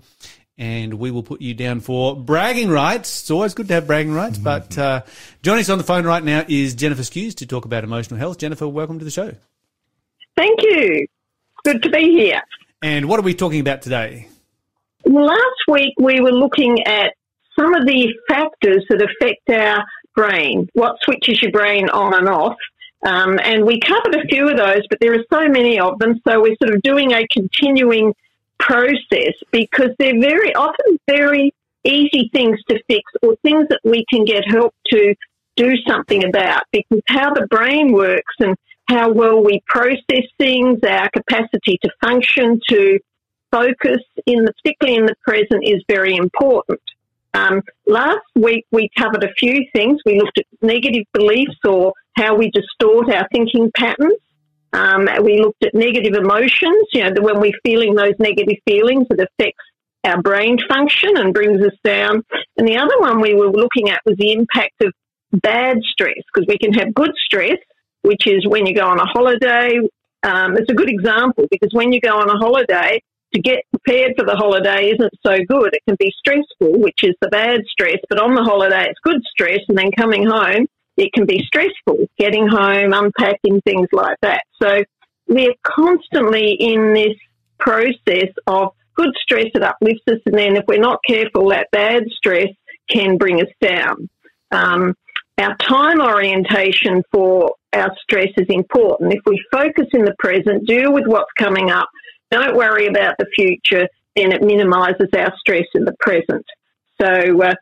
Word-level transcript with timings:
and 0.62 0.94
we 0.94 1.10
will 1.10 1.24
put 1.24 1.40
you 1.40 1.54
down 1.54 1.80
for 1.80 2.14
bragging 2.14 2.70
rights. 2.70 3.22
It's 3.22 3.32
always 3.32 3.52
good 3.52 3.66
to 3.66 3.74
have 3.74 3.88
bragging 3.88 4.14
rights. 4.14 4.38
But 4.38 4.78
uh, 4.78 5.02
joining 5.42 5.62
us 5.62 5.68
on 5.68 5.78
the 5.78 5.82
phone 5.82 6.06
right 6.06 6.22
now 6.22 6.44
is 6.48 6.74
Jennifer 6.74 7.02
Skews 7.02 7.34
to 7.38 7.46
talk 7.46 7.64
about 7.64 7.82
emotional 7.82 8.20
health. 8.20 8.38
Jennifer, 8.38 8.68
welcome 8.68 9.00
to 9.00 9.04
the 9.04 9.10
show. 9.10 9.34
Thank 10.36 10.62
you. 10.62 11.08
Good 11.64 11.82
to 11.82 11.90
be 11.90 12.12
here. 12.12 12.40
And 12.80 13.08
what 13.08 13.18
are 13.18 13.24
we 13.24 13.34
talking 13.34 13.58
about 13.58 13.82
today? 13.82 14.28
Last 15.04 15.64
week 15.66 15.94
we 15.98 16.20
were 16.20 16.30
looking 16.30 16.86
at 16.86 17.14
some 17.58 17.74
of 17.74 17.84
the 17.84 18.14
factors 18.28 18.84
that 18.88 19.02
affect 19.02 19.50
our 19.50 19.84
brain, 20.14 20.68
what 20.74 20.94
switches 21.02 21.42
your 21.42 21.50
brain 21.50 21.88
on 21.88 22.14
and 22.14 22.28
off. 22.28 22.56
Um, 23.04 23.40
and 23.42 23.64
we 23.66 23.80
covered 23.80 24.14
a 24.14 24.28
few 24.28 24.48
of 24.48 24.56
those, 24.56 24.82
but 24.88 25.00
there 25.00 25.12
are 25.12 25.24
so 25.28 25.48
many 25.48 25.80
of 25.80 25.98
them. 25.98 26.20
So 26.26 26.40
we're 26.40 26.56
sort 26.62 26.76
of 26.76 26.82
doing 26.82 27.14
a 27.14 27.26
continuing 27.32 28.14
process 28.62 29.34
because 29.50 29.90
they're 29.98 30.20
very 30.20 30.54
often 30.54 30.98
very 31.06 31.52
easy 31.84 32.30
things 32.32 32.58
to 32.70 32.78
fix 32.88 33.02
or 33.22 33.34
things 33.42 33.66
that 33.68 33.80
we 33.84 34.04
can 34.08 34.24
get 34.24 34.44
help 34.48 34.74
to 34.86 35.14
do 35.56 35.72
something 35.86 36.24
about 36.24 36.62
because 36.72 37.00
how 37.06 37.34
the 37.34 37.46
brain 37.48 37.92
works 37.92 38.34
and 38.38 38.56
how 38.88 39.10
well 39.12 39.42
we 39.42 39.62
process 39.66 40.24
things, 40.38 40.78
our 40.88 41.08
capacity 41.10 41.78
to 41.82 41.90
function, 42.00 42.60
to 42.68 42.98
focus 43.50 44.00
in 44.26 44.44
the, 44.44 44.52
particularly 44.62 44.98
in 44.98 45.06
the 45.06 45.14
present 45.22 45.62
is 45.64 45.82
very 45.88 46.16
important. 46.16 46.80
Um, 47.34 47.62
last 47.86 48.24
week 48.34 48.66
we 48.70 48.90
covered 48.96 49.24
a 49.24 49.32
few 49.38 49.66
things. 49.74 50.00
We 50.04 50.18
looked 50.18 50.38
at 50.38 50.46
negative 50.60 51.04
beliefs 51.12 51.56
or 51.64 51.92
how 52.16 52.36
we 52.36 52.50
distort 52.50 53.10
our 53.10 53.26
thinking 53.32 53.70
patterns. 53.74 54.18
Um, 54.72 55.06
we 55.22 55.40
looked 55.40 55.64
at 55.64 55.74
negative 55.74 56.14
emotions, 56.14 56.86
you 56.92 57.02
know, 57.02 57.12
when 57.20 57.40
we're 57.40 57.52
feeling 57.64 57.94
those 57.94 58.14
negative 58.18 58.56
feelings, 58.66 59.06
it 59.10 59.20
affects 59.20 59.64
our 60.04 60.20
brain 60.20 60.58
function 60.68 61.16
and 61.16 61.34
brings 61.34 61.62
us 61.62 61.76
down. 61.84 62.22
And 62.56 62.66
the 62.66 62.78
other 62.78 62.98
one 62.98 63.20
we 63.20 63.34
were 63.34 63.50
looking 63.50 63.90
at 63.90 64.00
was 64.04 64.16
the 64.18 64.32
impact 64.32 64.82
of 64.82 64.92
bad 65.32 65.78
stress, 65.82 66.18
because 66.32 66.46
we 66.48 66.58
can 66.58 66.72
have 66.74 66.94
good 66.94 67.12
stress, 67.24 67.58
which 68.02 68.26
is 68.26 68.46
when 68.46 68.66
you 68.66 68.74
go 68.74 68.86
on 68.86 68.98
a 68.98 69.06
holiday. 69.06 69.78
Um, 70.22 70.56
it's 70.56 70.70
a 70.70 70.74
good 70.74 70.90
example 70.90 71.46
because 71.50 71.70
when 71.72 71.92
you 71.92 72.00
go 72.00 72.16
on 72.18 72.30
a 72.30 72.38
holiday, 72.38 73.00
to 73.34 73.40
get 73.40 73.64
prepared 73.70 74.12
for 74.16 74.26
the 74.26 74.36
holiday 74.36 74.90
isn't 74.90 75.12
so 75.24 75.38
good. 75.48 75.74
It 75.74 75.82
can 75.88 75.96
be 75.98 76.12
stressful, 76.18 76.80
which 76.80 77.02
is 77.02 77.14
the 77.20 77.28
bad 77.28 77.60
stress, 77.70 77.96
but 78.08 78.20
on 78.20 78.34
the 78.34 78.42
holiday 78.42 78.86
it's 78.88 79.00
good 79.02 79.22
stress, 79.30 79.60
and 79.68 79.78
then 79.78 79.90
coming 79.96 80.26
home 80.26 80.66
it 80.96 81.12
can 81.12 81.26
be 81.26 81.42
stressful, 81.46 82.06
getting 82.18 82.46
home, 82.46 82.92
unpacking, 82.92 83.60
things 83.62 83.88
like 83.92 84.18
that. 84.22 84.42
So 84.62 84.82
we're 85.26 85.54
constantly 85.62 86.52
in 86.52 86.92
this 86.94 87.16
process 87.58 88.28
of 88.46 88.72
good 88.94 89.14
stress 89.22 89.46
that 89.54 89.62
uplifts 89.62 90.02
us, 90.08 90.18
and 90.26 90.34
then 90.34 90.56
if 90.56 90.64
we're 90.66 90.78
not 90.78 91.00
careful, 91.06 91.48
that 91.48 91.70
bad 91.70 92.04
stress 92.16 92.48
can 92.88 93.16
bring 93.16 93.40
us 93.40 93.48
down. 93.60 94.08
Um, 94.50 94.94
our 95.38 95.56
time 95.56 96.00
orientation 96.00 97.02
for 97.10 97.54
our 97.72 97.90
stress 98.02 98.28
is 98.36 98.46
important. 98.50 99.14
If 99.14 99.20
we 99.24 99.42
focus 99.50 99.86
in 99.92 100.04
the 100.04 100.14
present, 100.18 100.66
deal 100.66 100.92
with 100.92 101.04
what's 101.06 101.32
coming 101.38 101.70
up, 101.70 101.88
don't 102.30 102.54
worry 102.54 102.86
about 102.86 103.14
the 103.18 103.26
future, 103.34 103.88
then 104.14 104.32
it 104.32 104.42
minimises 104.42 105.08
our 105.16 105.32
stress 105.38 105.66
in 105.74 105.84
the 105.84 105.94
present. 106.00 106.44
So 107.00 107.42
uh, 107.42 107.54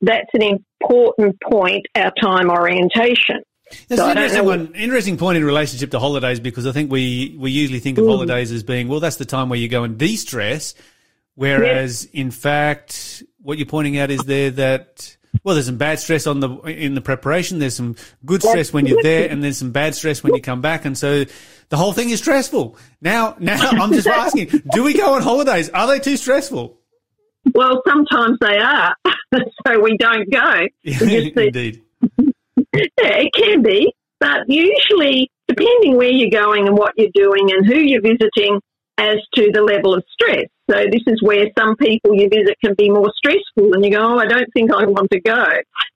that's 0.00 0.30
an 0.34 0.42
important 0.80 1.36
point, 1.42 1.86
our 1.94 2.12
time 2.20 2.50
orientation. 2.50 3.42
That's 3.88 4.00
so 4.00 4.06
an 4.08 4.16
interesting, 4.16 4.44
one, 4.44 4.74
interesting 4.74 5.16
point 5.16 5.38
in 5.38 5.44
relationship 5.44 5.90
to 5.90 5.98
holidays 5.98 6.38
because 6.38 6.66
I 6.66 6.72
think 6.72 6.90
we, 6.90 7.36
we 7.38 7.50
usually 7.50 7.80
think 7.80 7.98
of 7.98 8.04
mm. 8.04 8.10
holidays 8.10 8.52
as 8.52 8.62
being, 8.62 8.86
well, 8.86 9.00
that's 9.00 9.16
the 9.16 9.24
time 9.24 9.48
where 9.48 9.58
you 9.58 9.68
go 9.68 9.82
and 9.82 9.98
de-stress. 9.98 10.74
Whereas 11.34 12.04
yes. 12.04 12.12
in 12.12 12.30
fact, 12.30 13.24
what 13.42 13.58
you're 13.58 13.66
pointing 13.66 13.98
out 13.98 14.10
is 14.10 14.20
there 14.22 14.50
that, 14.52 15.16
well, 15.42 15.54
there's 15.54 15.66
some 15.66 15.78
bad 15.78 15.98
stress 15.98 16.26
on 16.26 16.40
the, 16.40 16.48
in 16.62 16.94
the 16.94 17.00
preparation. 17.00 17.58
There's 17.58 17.74
some 17.74 17.96
good 18.24 18.42
stress 18.42 18.72
when 18.72 18.86
you're 18.86 19.02
there 19.02 19.28
and 19.28 19.42
there's 19.42 19.58
some 19.58 19.72
bad 19.72 19.94
stress 19.94 20.22
when 20.22 20.34
you 20.34 20.40
come 20.40 20.60
back. 20.60 20.84
And 20.84 20.96
so 20.96 21.24
the 21.68 21.76
whole 21.76 21.92
thing 21.92 22.10
is 22.10 22.20
stressful. 22.20 22.76
Now, 23.00 23.36
now 23.40 23.58
I'm 23.70 23.92
just 23.92 24.06
asking, 24.06 24.62
do 24.72 24.84
we 24.84 24.94
go 24.94 25.14
on 25.14 25.22
holidays? 25.22 25.70
Are 25.70 25.88
they 25.88 25.98
too 25.98 26.16
stressful? 26.16 26.78
Well, 27.54 27.82
sometimes 27.86 28.38
they 28.40 28.58
are, 28.58 28.94
so 29.66 29.80
we 29.80 29.96
don't 29.96 30.30
go. 30.30 30.52
We 30.84 31.32
Indeed. 31.36 31.82
Yeah, 32.74 33.20
it 33.20 33.32
can 33.34 33.62
be, 33.62 33.92
but 34.20 34.48
usually, 34.48 35.30
depending 35.48 35.96
where 35.96 36.10
you're 36.10 36.30
going 36.30 36.66
and 36.66 36.76
what 36.76 36.92
you're 36.96 37.10
doing 37.14 37.50
and 37.50 37.66
who 37.66 37.78
you're 37.78 38.02
visiting, 38.02 38.60
as 38.98 39.18
to 39.34 39.50
the 39.52 39.62
level 39.62 39.94
of 39.94 40.04
stress. 40.10 40.46
So 40.70 40.76
this 40.90 41.02
is 41.06 41.22
where 41.22 41.46
some 41.58 41.76
people 41.76 42.14
you 42.14 42.28
visit 42.28 42.56
can 42.64 42.74
be 42.76 42.90
more 42.90 43.12
stressful, 43.16 43.74
and 43.74 43.84
you 43.84 43.90
go, 43.90 44.00
"Oh, 44.00 44.18
I 44.18 44.26
don't 44.26 44.52
think 44.52 44.72
I 44.72 44.84
want 44.86 45.10
to 45.12 45.20
go." 45.20 45.44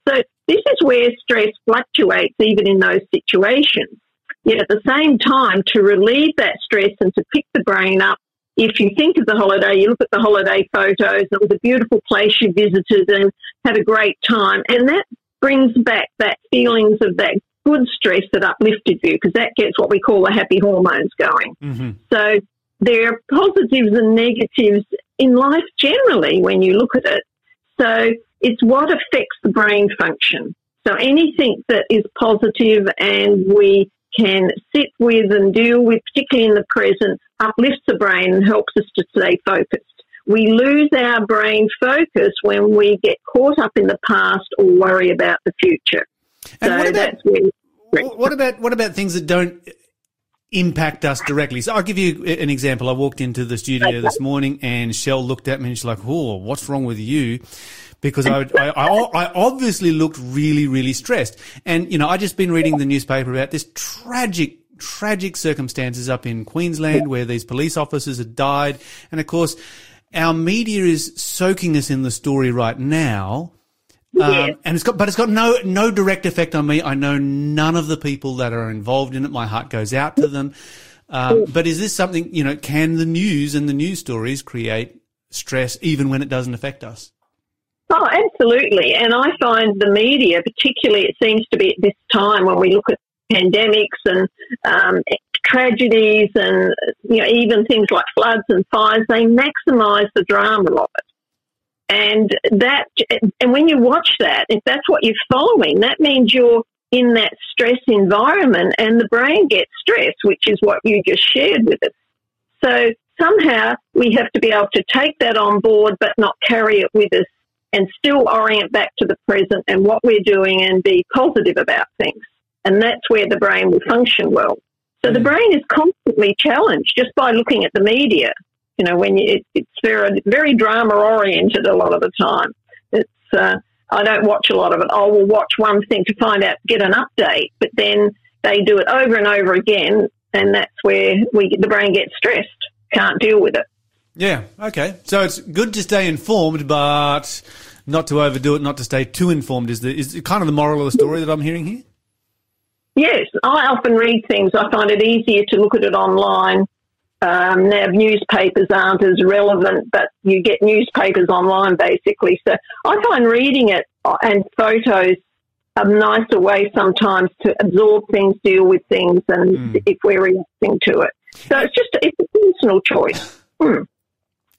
So 0.08 0.22
this 0.46 0.58
is 0.58 0.78
where 0.82 1.10
stress 1.20 1.48
fluctuates, 1.66 2.34
even 2.40 2.68
in 2.68 2.78
those 2.78 3.00
situations. 3.14 3.98
Yet 4.44 4.62
at 4.62 4.68
the 4.68 4.80
same 4.86 5.18
time, 5.18 5.62
to 5.68 5.82
relieve 5.82 6.34
that 6.36 6.56
stress 6.62 6.92
and 7.00 7.12
to 7.14 7.24
pick 7.34 7.44
the 7.52 7.62
brain 7.62 8.00
up, 8.00 8.18
if 8.61 8.79
you 8.79 8.90
think 8.96 9.16
of 9.16 9.27
the 9.27 9.37
holiday, 9.37 9.81
you 9.81 9.88
look 9.88 10.03
at 10.03 10.11
the 10.12 10.20
holiday 10.20 10.68
photos, 10.73 11.23
it 11.31 11.40
was 11.40 11.51
a 11.51 11.59
beautiful 11.62 12.01
place 12.07 12.37
you 12.40 12.53
visited 12.53 13.09
and 13.09 13.33
had 13.64 13.79
a 13.79 13.85
great 13.85 14.18
time, 14.29 14.62
and 14.68 14.88
that 14.88 15.05
brings 15.40 15.73
back 15.79 16.09
that 16.18 16.38
feelings 16.51 16.99
of 17.01 17.16
that 17.16 17.40
good 17.64 17.87
stress 17.88 18.23
that 18.33 18.44
uplifted 18.44 19.01
you 19.03 19.12
because 19.12 19.33
that 19.33 19.53
gets 19.57 19.79
what 19.79 19.90
we 19.90 20.01
call 20.01 20.25
the 20.25 20.33
happy 20.33 20.59
hormones 20.59 21.11
going. 21.18 21.55
Mm-hmm. 21.62 21.90
So 22.12 22.40
there 22.81 23.12
are 23.12 23.20
positives 23.31 23.96
and 23.96 24.14
negatives 24.14 24.85
in 25.18 25.35
life 25.35 25.64
generally 25.79 26.42
when 26.42 26.62
you 26.62 26.75
look 26.75 26.94
at 26.96 27.05
it. 27.07 27.23
So 27.81 28.12
it's 28.40 28.62
what 28.62 28.90
affects 28.90 29.37
the 29.42 29.51
brain 29.51 29.88
function. 29.99 30.55
So 30.87 30.94
anything 30.94 31.62
that 31.68 31.85
is 31.90 32.05
positive 32.18 32.88
and 32.99 33.44
we 33.46 33.90
can 34.18 34.51
sit 34.75 34.88
with 34.99 35.33
and 35.33 35.55
deal 35.55 35.83
with, 35.83 36.01
particularly 36.12 36.49
in 36.49 36.55
the 36.55 36.64
present, 36.68 37.20
uplifts 37.38 37.83
the 37.87 37.96
brain 37.96 38.35
and 38.35 38.46
helps 38.46 38.73
us 38.79 38.85
to 38.96 39.05
stay 39.16 39.38
focused. 39.44 39.85
We 40.27 40.49
lose 40.49 40.90
our 40.96 41.27
brain 41.27 41.68
focus 41.81 42.33
when 42.42 42.77
we 42.77 42.99
get 43.03 43.16
caught 43.33 43.59
up 43.59 43.73
in 43.77 43.87
the 43.87 43.99
past 44.07 44.49
or 44.59 44.66
worry 44.66 45.11
about 45.11 45.38
the 45.44 45.53
future. 45.61 46.07
And 46.61 46.70
so 46.70 46.77
what 46.77 46.87
about, 46.87 46.94
that's 46.94 47.25
where. 47.25 48.05
What 48.16 48.33
about 48.33 48.61
what 48.61 48.73
about 48.73 48.94
things 48.94 49.14
that 49.14 49.27
don't 49.27 49.61
impact 50.53 51.05
us 51.05 51.20
directly? 51.20 51.61
So 51.61 51.75
I'll 51.75 51.83
give 51.83 51.99
you 51.99 52.25
an 52.25 52.51
example. 52.51 52.88
I 52.88 52.92
walked 52.92 53.20
into 53.20 53.44
the 53.44 53.59
studio 53.59 54.01
this 54.01 54.20
morning 54.20 54.61
and 54.62 54.94
Shell 54.94 55.25
looked 55.25 55.49
at 55.49 55.61
me 55.61 55.70
and 55.70 55.79
she's 55.79 55.85
like, 55.85 56.05
"Oh, 56.05 56.37
what's 56.37 56.68
wrong 56.68 56.85
with 56.85 56.99
you?" 56.99 57.40
Because 58.00 58.26
I, 58.26 58.40
I, 58.56 58.66
I 58.76 59.32
obviously 59.34 59.92
looked 59.92 60.18
really, 60.20 60.66
really 60.66 60.94
stressed. 60.94 61.38
And, 61.66 61.92
you 61.92 61.98
know, 61.98 62.08
I 62.08 62.16
just 62.16 62.36
been 62.36 62.50
reading 62.50 62.78
the 62.78 62.86
newspaper 62.86 63.32
about 63.32 63.50
this 63.50 63.66
tragic 63.74 64.56
tragic 64.78 65.36
circumstances 65.36 66.08
up 66.08 66.24
in 66.26 66.44
Queensland 66.44 67.08
where 67.08 67.26
these 67.26 67.44
police 67.44 67.76
officers 67.76 68.18
had 68.18 68.34
died. 68.34 68.78
And 69.12 69.20
of 69.20 69.26
course, 69.26 69.54
our 70.14 70.32
media 70.32 70.84
is 70.84 71.12
soaking 71.16 71.76
us 71.76 71.90
in 71.90 72.02
the 72.02 72.10
story 72.10 72.50
right 72.50 72.78
now. 72.78 73.52
Um, 74.20 74.58
and 74.64 74.74
it's 74.74 74.82
got, 74.82 74.96
but 74.96 75.06
it's 75.06 75.16
got 75.16 75.28
no, 75.28 75.56
no 75.64 75.90
direct 75.90 76.26
effect 76.26 76.54
on 76.54 76.66
me. 76.66 76.82
I 76.82 76.94
know 76.94 77.16
none 77.18 77.76
of 77.76 77.86
the 77.86 77.96
people 77.96 78.36
that 78.36 78.52
are 78.52 78.70
involved 78.70 79.14
in 79.14 79.24
it. 79.24 79.30
My 79.30 79.46
heart 79.46 79.70
goes 79.70 79.94
out 79.94 80.16
to 80.16 80.26
them. 80.26 80.54
Um, 81.08 81.44
but 81.44 81.66
is 81.66 81.78
this 81.78 81.94
something, 81.94 82.34
you 82.34 82.42
know, 82.42 82.56
can 82.56 82.96
the 82.96 83.06
news 83.06 83.54
and 83.54 83.68
the 83.68 83.72
news 83.72 84.00
stories 84.00 84.42
create 84.42 85.00
stress 85.30 85.78
even 85.80 86.08
when 86.08 86.22
it 86.22 86.28
doesn't 86.28 86.54
affect 86.54 86.82
us? 86.82 87.12
Oh, 87.92 88.07
absolutely. 88.07 88.94
And 88.94 89.12
I 89.12 89.31
find 89.40 89.81
the 89.81 89.90
media, 89.90 90.42
particularly, 90.42 91.07
it 91.07 91.16
seems 91.22 91.44
to 91.50 91.59
be 91.59 91.70
at 91.70 91.83
this 91.83 91.94
time 92.12 92.46
when 92.46 92.59
we 92.59 92.72
look 92.72 92.88
at 92.88 92.98
pandemics 93.33 93.98
and 94.05 94.29
um, 94.64 95.03
tragedies 95.44 96.31
and 96.35 96.74
you 97.03 97.18
know 97.18 97.26
even 97.26 97.64
things 97.66 97.87
like 97.90 98.05
floods 98.14 98.44
and 98.48 98.64
fires, 98.70 99.05
they 99.09 99.24
maximise 99.24 100.09
the 100.14 100.24
drama 100.29 100.72
of 100.72 100.88
it. 100.98 101.05
And 101.88 102.31
that, 102.61 102.85
and 103.40 103.53
when 103.53 103.68
you 103.68 103.79
watch 103.79 104.11
that, 104.20 104.46
if 104.48 104.62
that's 104.64 104.88
what 104.88 105.03
you're 105.03 105.14
following, 105.33 105.81
that 105.81 105.98
means 105.98 106.33
you're 106.33 106.62
in 106.92 107.14
that 107.14 107.33
stress 107.50 107.79
environment 107.88 108.74
and 108.79 109.00
the 109.00 109.09
brain 109.09 109.48
gets 109.48 109.70
stressed, 109.81 110.18
which 110.22 110.44
is 110.46 110.59
what 110.61 110.79
you 110.85 111.03
just 111.05 111.29
shared 111.29 111.64
with 111.64 111.81
us. 111.83 111.92
So 112.64 112.90
somehow 113.20 113.74
we 113.94 114.12
have 114.12 114.31
to 114.33 114.40
be 114.40 114.53
able 114.53 114.68
to 114.74 114.85
take 114.92 115.18
that 115.18 115.37
on 115.37 115.59
board, 115.59 115.96
but 115.98 116.12
not 116.16 116.37
carry 116.46 116.81
it 116.81 116.90
with 116.94 117.12
us 117.12 117.26
and 117.72 117.88
still 117.98 118.28
orient 118.28 118.72
back 118.72 118.90
to 118.98 119.06
the 119.06 119.16
present 119.28 119.64
and 119.68 119.85
what 119.85 120.02
we're 120.02 120.24
doing 120.24 120.62
and 120.62 120.83
be 120.83 121.04
positive 121.14 121.56
about 121.56 121.87
things. 121.98 122.22
And 122.64 122.83
that's 122.83 123.09
where 123.09 123.26
the 123.28 123.38
brain 123.38 123.70
will 123.70 123.80
function 123.88 124.30
well. 124.30 124.59
So 125.04 125.12
the 125.12 125.20
mm. 125.20 125.24
brain 125.24 125.52
is 125.52 125.62
constantly 125.68 126.35
challenged 126.38 126.92
just 126.96 127.11
by 127.16 127.30
looking 127.30 127.64
at 127.64 127.72
the 127.72 127.80
media. 127.80 128.33
You 128.76 128.85
know, 128.87 128.96
when 128.96 129.16
you, 129.16 129.35
it, 129.37 129.46
it's 129.54 129.70
very, 129.85 130.22
very 130.26 130.54
drama 130.54 130.94
oriented 130.94 131.66
a 131.66 131.76
lot 131.76 131.94
of 131.94 132.00
the 132.00 132.11
time. 132.20 132.52
It's, 132.92 133.09
uh, 133.37 133.56
I 133.90 134.02
don't 134.02 134.26
watch 134.26 134.50
a 134.50 134.56
lot 134.56 134.74
of 134.74 134.80
it. 134.80 134.88
I 134.90 135.04
will 135.06 135.26
watch 135.26 135.52
one 135.56 135.83
thing 135.87 136.04
to 136.06 136.14
find 136.16 136.44
out, 136.44 136.56
get 136.66 136.83
an 136.83 136.92
update, 136.92 137.50
but 137.59 137.70
then 137.74 138.11
they 138.42 138.62
do 138.62 138.78
it 138.78 138.88
over 138.88 139.16
and 139.16 139.26
over 139.26 139.52
again, 139.54 140.09
and 140.33 140.54
that's 140.54 140.72
where 140.83 141.16
we 141.33 141.56
the 141.61 141.68
brain 141.68 141.92
gets 141.92 142.12
stressed, 142.16 142.48
can't 142.92 143.20
deal 143.20 143.40
with 143.40 143.56
it. 143.56 143.66
Yeah. 144.20 144.42
Okay. 144.59 144.96
So 145.04 145.22
it's 145.22 145.40
good 145.40 145.72
to 145.72 145.83
stay 145.83 146.06
informed, 146.06 146.68
but 146.68 147.40
not 147.87 148.06
to 148.09 148.20
overdo 148.20 148.54
it, 148.54 148.61
not 148.61 148.76
to 148.76 148.85
stay 148.85 149.06
too 149.06 149.30
informed. 149.30 149.70
Is 149.70 149.80
the 149.80 149.98
is 149.98 150.20
kind 150.22 150.42
of 150.42 150.46
the 150.46 150.52
moral 150.52 150.80
of 150.80 150.85
the 150.85 150.92
story 150.92 151.20
that 151.20 151.33
I'm 151.33 151.40
hearing 151.40 151.64
here? 151.64 151.83
Yes, 152.94 153.24
I 153.42 153.66
often 153.68 153.94
read 153.94 154.26
things. 154.28 154.50
I 154.52 154.70
find 154.70 154.90
it 154.90 155.02
easier 155.02 155.44
to 155.48 155.56
look 155.56 155.74
at 155.74 155.85
it 155.85 155.94
online. 155.94 156.66
Um, 157.22 157.70
now, 157.70 157.87
newspapers 157.87 158.66
aren't 158.70 159.02
as 159.02 159.24
relevant, 159.24 159.90
but 159.90 160.11
you 160.22 160.42
get 160.42 160.61
newspapers 160.61 161.30
online 161.30 161.76
basically. 161.76 162.38
So 162.46 162.56
I 162.85 163.02
find 163.09 163.26
reading 163.26 163.70
it 163.70 163.87
and 164.22 164.44
photos 164.54 165.16
a 165.76 165.88
nicer 165.88 166.38
way 166.38 166.70
sometimes 166.74 167.30
to 167.46 167.54
absorb 167.59 168.04
things, 168.11 168.35
deal 168.44 168.66
with 168.66 168.83
things, 168.90 169.22
and 169.28 169.56
mm. 169.56 169.83
if 169.87 169.96
we're 170.04 170.22
reacting 170.22 170.78
to 170.88 171.00
it. 171.00 171.11
So 171.48 171.59
it's 171.61 171.74
just 171.74 171.88
it's 172.02 172.18
a 172.20 172.38
personal 172.38 172.83
choice. 172.83 173.38
Hmm 173.62 173.83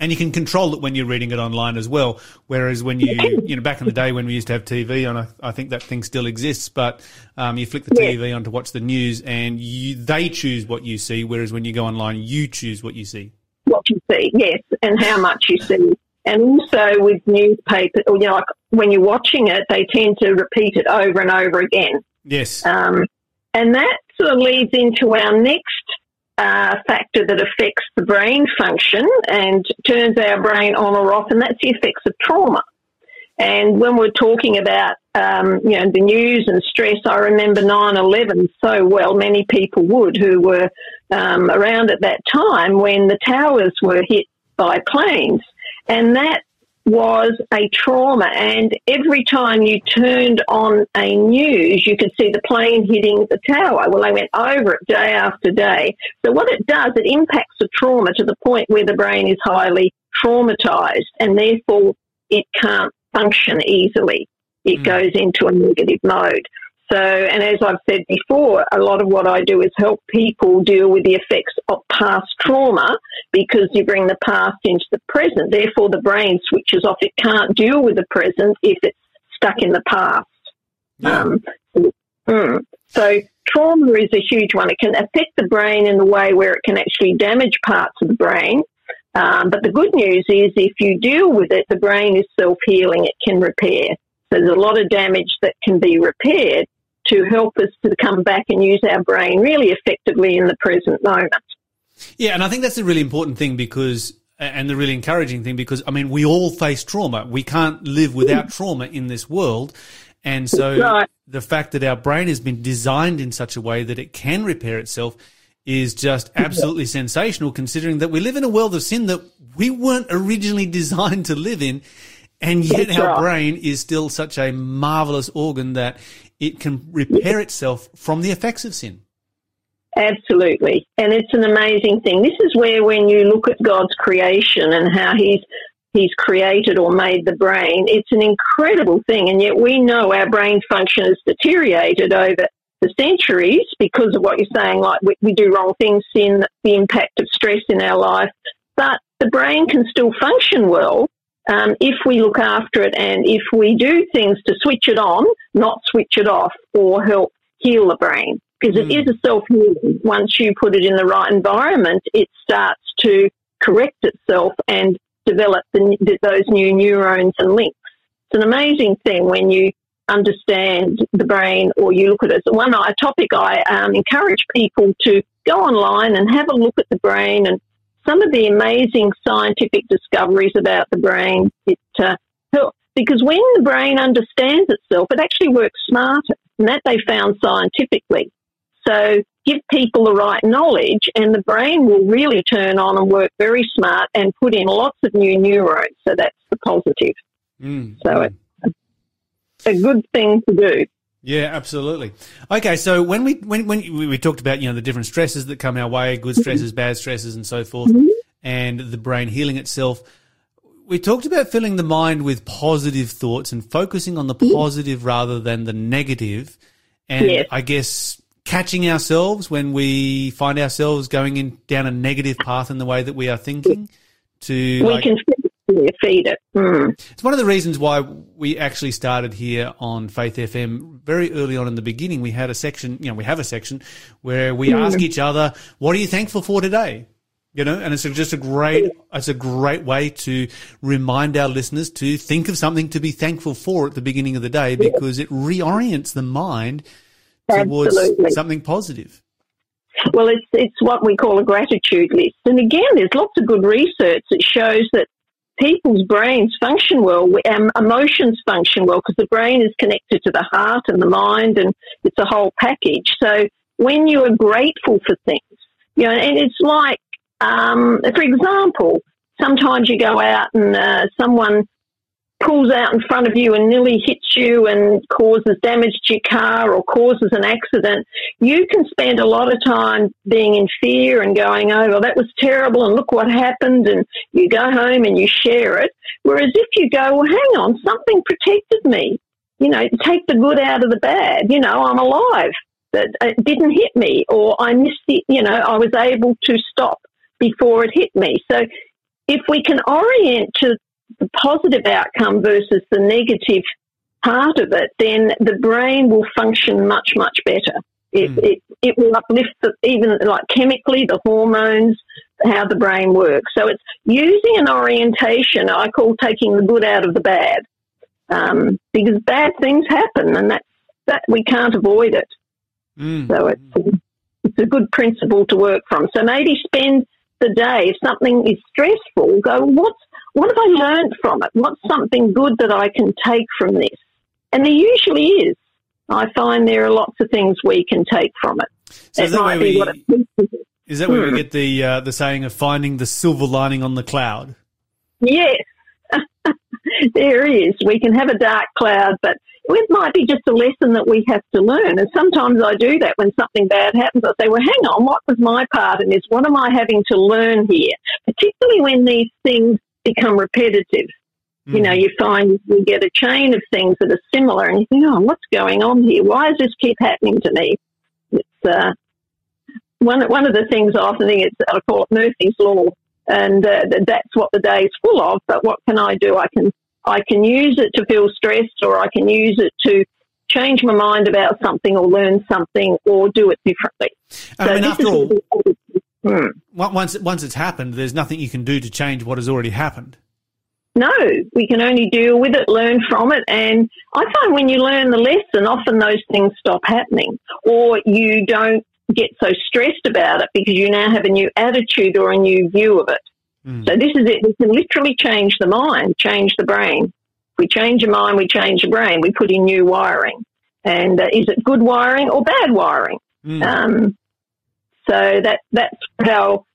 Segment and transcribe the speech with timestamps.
[0.01, 2.19] and you can control it when you're reading it online as well.
[2.47, 5.07] Whereas when you, you know, back in the day when we used to have TV
[5.07, 8.43] on, I, I think that thing still exists, but um, you flick the TV on
[8.45, 11.23] to watch the news and you, they choose what you see.
[11.23, 13.31] Whereas when you go online, you choose what you see.
[13.65, 15.93] What you see, yes, and how much you see.
[16.25, 20.77] And also with newspapers, you know, like when you're watching it, they tend to repeat
[20.77, 22.01] it over and over again.
[22.23, 22.65] Yes.
[22.65, 23.05] Um,
[23.53, 25.83] and that sort of leads into our next
[26.41, 31.39] uh, factor that affects the brain function and turns our brain on or off, and
[31.39, 32.63] that's the effects of trauma.
[33.37, 38.47] And when we're talking about, um, you know, the news and stress, I remember 9-11
[38.63, 39.13] so well.
[39.13, 40.69] Many people would who were
[41.11, 44.25] um, around at that time when the towers were hit
[44.57, 45.41] by planes.
[45.87, 46.41] And that
[46.85, 48.25] was a trauma.
[48.25, 53.39] And every time you turned on a news, you could see the plane hitting the
[53.47, 53.85] tower.
[53.89, 55.95] Well, they went over it day after day.
[56.25, 59.37] So what it does, it impacts the trauma to the point where the brain is
[59.43, 61.93] highly traumatized and therefore
[62.29, 64.27] it can't function easily.
[64.63, 64.83] It mm.
[64.83, 66.47] goes into a negative mode.
[66.91, 70.61] So, and as I've said before, a lot of what I do is help people
[70.61, 72.97] deal with the effects of past trauma
[73.31, 75.51] because you bring the past into the present.
[75.51, 76.97] Therefore, the brain switches off.
[76.99, 78.97] It can't deal with the present if it's
[79.33, 80.27] stuck in the past.
[80.99, 81.21] Yeah.
[81.21, 81.43] Um,
[82.27, 82.59] mm.
[82.89, 84.69] So, trauma is a huge one.
[84.69, 88.09] It can affect the brain in the way where it can actually damage parts of
[88.09, 88.63] the brain.
[89.15, 92.57] Um, but the good news is if you deal with it, the brain is self
[92.65, 93.05] healing.
[93.05, 93.95] It can repair.
[94.31, 96.65] So there's a lot of damage that can be repaired
[97.07, 101.03] to help us to come back and use our brain really effectively in the present
[101.03, 101.33] moment.
[102.17, 105.55] Yeah, and I think that's a really important thing because, and the really encouraging thing
[105.55, 107.25] because, I mean, we all face trauma.
[107.29, 108.49] We can't live without hmm.
[108.49, 109.73] trauma in this world.
[110.23, 111.09] And so Right.
[111.27, 114.43] the fact that our brain has been designed in such a way that it can
[114.43, 115.15] repair itself
[115.65, 119.21] is just absolutely sensational considering that we live in a world of sin that
[119.55, 121.81] we weren't originally designed to live in.
[122.39, 123.19] And yet That's our right.
[123.19, 125.97] brain is still such a marvelous organ that
[126.41, 129.03] it can repair itself from the effects of sin.
[129.95, 130.87] Absolutely.
[130.97, 132.21] And it's an amazing thing.
[132.21, 135.41] This is where when you look at God's creation and how he's
[135.93, 139.29] he's created or made the brain, it's an incredible thing.
[139.29, 142.47] And yet we know our brain function has deteriorated over
[142.81, 146.75] the centuries because of what you're saying, like we, we do wrong things, sin, the
[146.75, 148.31] impact of stress in our life.
[148.77, 151.07] But the brain can still function well
[151.49, 155.25] um, if we look after it and if we do things to switch it on,
[155.53, 158.39] not switch it off or help heal the brain.
[158.59, 159.99] Because it is a self healing.
[160.03, 163.27] Once you put it in the right environment, it starts to
[163.59, 167.77] correct itself and develop the, those new neurons and links.
[168.29, 169.71] It's an amazing thing when you
[170.09, 172.43] understand the brain or you look at it.
[172.47, 176.85] So one topic I um, encourage people to go online and have a look at
[176.89, 177.59] the brain and
[178.05, 181.49] some of the amazing scientific discoveries about the brain.
[181.65, 182.15] It uh,
[182.95, 188.31] because when the brain understands itself, it actually works smarter, and that they found scientifically.
[188.87, 193.31] So give people the right knowledge, and the brain will really turn on and work
[193.39, 195.95] very smart and put in lots of new neurons.
[196.07, 197.15] So that's the positive.
[197.61, 197.97] Mm.
[198.03, 198.27] So
[198.63, 200.85] it's a good thing to do.
[201.23, 202.13] Yeah, absolutely.
[202.49, 205.59] Okay, so when we when when we, talked about you know the different stresses that
[205.59, 207.91] come our way, good stresses, bad stresses, and so forth,
[208.41, 210.01] and the brain healing itself.
[210.87, 215.39] We talked about filling the mind with positive thoughts and focusing on the positive rather
[215.39, 216.57] than the negative,
[217.07, 217.47] and Yes.
[217.51, 222.79] I guess catching ourselves when we find ourselves going in down a negative path in
[222.79, 223.89] the way that we are thinking.
[224.41, 225.17] To We like, can
[225.67, 226.39] feed it.
[226.55, 226.93] Mm.
[227.11, 231.57] it's one of the reasons why we actually started here on Faith FM very early
[231.57, 232.21] on in the beginning.
[232.21, 233.81] We had a section, you know, we have a section
[234.21, 237.07] where we ask each other, "What are you thankful for today?"
[237.53, 240.47] You know, and it's just a great, it's a great way to
[240.81, 244.41] remind our listeners to think of something to be thankful for at the beginning of
[244.41, 246.83] the day because it reorients the mind
[247.49, 248.31] towards Absolutely.
[248.31, 249.21] something positive.
[250.13, 252.37] Well, it's it's what we call a gratitude list.
[252.45, 255.07] And again, there's lots of good research that shows that
[255.61, 260.45] people's brains function well, um, emotions function well, because the brain is connected to the
[260.51, 263.13] heart and the mind, and it's a whole package.
[263.21, 263.47] So
[263.77, 265.59] when you are grateful for things,
[265.95, 266.99] you know, and it's like,
[267.39, 269.01] um, for example,
[269.39, 271.65] sometimes you go out and uh, someone
[272.41, 276.21] pulls out in front of you and nearly hits you and causes damage to your
[276.29, 278.05] car or causes an accident,
[278.39, 282.17] you can spend a lot of time being in fear and going, oh, well, that
[282.17, 283.87] was terrible and look what happened.
[283.87, 285.91] And you go home and you share it.
[286.23, 289.19] Whereas if you go, well, hang on, something protected me.
[289.59, 291.51] You know, take the good out of the bad.
[291.51, 292.51] You know, I'm alive.
[292.93, 295.23] That it didn't hit me or I missed it.
[295.29, 296.99] You know, I was able to stop
[297.39, 298.43] before it hit me.
[298.51, 298.63] So
[299.27, 300.75] if we can orient to
[301.19, 303.63] the positive outcome versus the negative
[304.23, 307.79] part of it, then the brain will function much, much better.
[308.11, 311.97] It, it, it will uplift the, even like chemically the hormones,
[312.43, 313.51] how the brain works.
[313.57, 317.63] So it's using an orientation I call taking the good out of the bad.
[318.29, 320.63] Um, because bad things happen and that,
[321.05, 322.27] that we can't avoid it.
[322.97, 323.27] Mm.
[323.27, 323.97] So it's,
[324.43, 326.07] it's a good principle to work from.
[326.15, 327.07] So maybe spend
[327.39, 329.99] the day, if something is stressful, go, what's,
[330.33, 331.49] what have I learned from it?
[331.53, 333.89] What's something good that I can take from this?
[334.51, 335.55] And there usually is.
[336.09, 338.67] I find there are lots of things we can take from it.
[339.13, 340.65] So is that might where be we- what it.
[340.87, 341.31] Is that where Hmm.
[341.35, 344.55] we get the uh, the saying of finding the silver lining on the cloud?
[345.21, 345.55] Yes,
[347.13, 347.73] there is.
[347.85, 351.23] We can have a dark cloud, but it might be just a lesson that we
[351.29, 351.97] have to learn.
[351.99, 354.23] And sometimes I do that when something bad happens.
[354.25, 356.23] I say, well, hang on, what was my part in this?
[356.29, 357.93] What am I having to learn here?
[358.25, 361.07] Particularly when these things become repetitive.
[361.65, 364.85] You know, you find you get a chain of things that are similar, and you
[364.87, 366.23] think, "Oh, what's going on here?
[366.23, 367.75] Why does this keep happening to me?"
[368.31, 368.93] It's uh,
[369.99, 372.85] one one of the things I often think it's I call it Murphy's law,
[373.27, 375.39] and uh, that's what the day is full of.
[375.47, 376.35] But what can I do?
[376.35, 376.71] I can
[377.05, 380.03] I can use it to feel stressed, or I can use it to
[380.49, 384.09] change my mind about something, or learn something, or do it differently.
[384.59, 385.29] I So mean, after all,
[386.23, 389.71] On- once once it's happened, there's nothing you can do to change what has already
[389.71, 390.17] happened.
[390.93, 391.09] No,
[391.55, 395.09] we can only deal with it, learn from it, and I find when you learn
[395.09, 400.49] the lesson, often those things stop happening, or you don't get so stressed about it
[400.53, 403.21] because you now have a new attitude or a new view of it.
[403.85, 404.39] So this is it.
[404.43, 407.05] We can literally change the mind, change the brain.
[407.05, 409.21] If we change the mind, we change the brain.
[409.21, 410.43] We put in new wiring,
[410.83, 413.19] and uh, is it good wiring or bad wiring?
[413.63, 414.17] Um,
[415.11, 416.65] so that that's how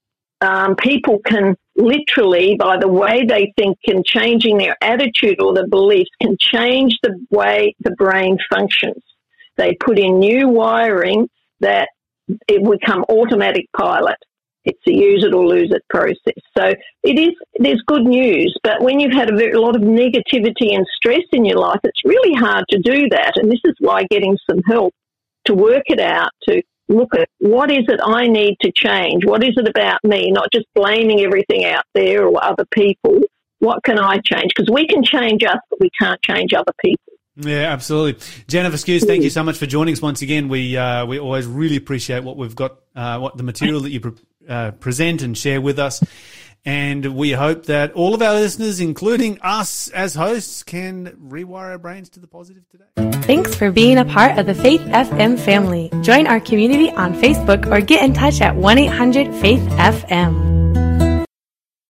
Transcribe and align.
um, 0.43 0.77
people 0.77 1.19
can 1.25 1.57
literally, 1.75 2.57
by 2.59 2.77
the 2.79 2.89
way 2.89 3.25
they 3.27 3.55
think 3.57 3.79
and 3.87 4.05
changing 4.05 4.59
their 4.59 4.77
attitude 4.83 5.41
or 5.41 5.55
their 5.55 5.69
beliefs, 5.69 6.11
can 6.21 6.37
change 6.39 6.93
the 7.03 7.15
way 7.31 7.75
the 7.81 7.93
brain 7.93 8.37
functions. 8.53 9.03
They 9.57 9.75
put 9.75 9.99
in 9.99 10.19
new 10.19 10.49
wiring 10.49 11.29
that 11.61 11.89
it 12.29 12.63
become 12.63 13.05
automatic 13.09 13.67
pilot. 13.75 14.17
It's 14.67 14.81
a 14.89 14.93
use 14.93 15.25
it 15.25 15.33
or 15.33 15.47
lose 15.47 15.71
it 15.71 15.83
process. 15.89 16.43
So 16.59 16.75
it 17.05 17.19
is, 17.19 17.35
there's 17.59 17.83
good 17.87 18.05
news, 18.05 18.55
but 18.63 18.83
when 18.83 18.99
you've 19.01 19.13
had 19.13 19.33
a, 19.33 19.37
very, 19.37 19.53
a 19.53 19.61
lot 19.61 19.77
of 19.77 19.83
negativity 19.83 20.75
and 20.75 20.85
stress 20.97 21.23
in 21.33 21.45
your 21.45 21.59
life, 21.59 21.81
it's 21.85 22.05
really 22.05 22.35
hard 22.35 22.65
to 22.71 22.79
do 22.81 23.09
that. 23.11 23.35
And 23.37 23.51
this 23.51 23.61
is 23.65 23.75
why 23.79 24.03
getting 24.11 24.37
some 24.51 24.61
help 24.67 24.93
to 25.45 25.55
work 25.55 25.85
it 25.87 26.01
out, 26.01 26.31
to 26.49 26.61
look 26.89 27.15
at 27.15 27.29
what 27.39 27.71
is 27.71 27.85
it 27.89 28.01
I 28.03 28.27
need 28.27 28.57
to 28.63 28.73
change? 28.73 29.25
What 29.25 29.43
is 29.43 29.55
it 29.57 29.69
about 29.69 30.03
me? 30.05 30.31
Not 30.31 30.49
just 30.53 30.67
blaming 30.75 31.21
everything 31.21 31.65
out 31.65 31.85
there 31.95 32.27
or 32.27 32.43
other 32.43 32.65
people. 32.73 33.21
What 33.59 33.83
can 33.85 33.99
I 33.99 34.19
change? 34.19 34.53
Because 34.55 34.71
we 34.73 34.87
can 34.87 35.03
change 35.03 35.43
us, 35.43 35.59
but 35.71 35.81
we 35.81 35.91
can't 35.99 36.21
change 36.23 36.53
other 36.53 36.73
people. 36.81 37.15
Yeah, 37.37 37.73
absolutely. 37.73 38.23
Jennifer 38.49 38.77
Skews, 38.77 39.07
thank 39.07 39.23
you 39.23 39.31
so 39.31 39.43
much 39.43 39.59
for 39.59 39.67
joining 39.67 39.93
us 39.93 40.01
once 40.01 40.23
again. 40.23 40.49
We 40.49 40.77
uh, 40.77 41.05
we 41.05 41.19
always 41.19 41.47
really 41.47 41.77
appreciate 41.77 42.25
what 42.25 42.37
we've 42.37 42.55
got, 42.57 42.79
uh, 42.95 43.19
what 43.19 43.37
the 43.37 43.43
material 43.43 43.81
that 43.81 43.91
you 43.91 44.01
pre- 44.01 44.13
uh, 44.49 44.71
present 44.73 45.23
and 45.23 45.37
share 45.37 45.61
with 45.61 45.79
us. 45.79 46.03
And 46.67 47.15
we 47.15 47.31
hope 47.31 47.67
that 47.67 47.93
all 47.93 48.13
of 48.13 48.21
our 48.21 48.35
listeners, 48.35 48.81
including 48.81 49.39
us 49.41 49.89
as 49.91 50.17
hosts, 50.17 50.65
can 50.65 51.17
rewire 51.29 51.71
our 51.71 51.79
brains 51.79 52.09
to 52.11 52.21
the 52.21 52.27
positive 52.27 52.65
today. 52.69 53.21
Thanks 53.23 53.55
for 53.55 53.71
being 53.71 53.99
a 53.99 54.05
part 54.05 54.37
of 54.37 54.47
the 54.47 54.55
Faith 54.55 54.81
FM 54.81 55.39
family. 55.39 55.91
Join 56.03 56.27
our 56.27 56.41
community 56.41 56.91
on 56.91 57.15
Facebook 57.15 57.71
or 57.71 57.81
get 57.81 58.03
in 58.03 58.13
touch 58.13 58.41
at 58.41 58.57
1 58.57 58.79
800 58.79 59.33
Faith 59.37 59.61
FM. 59.61 60.66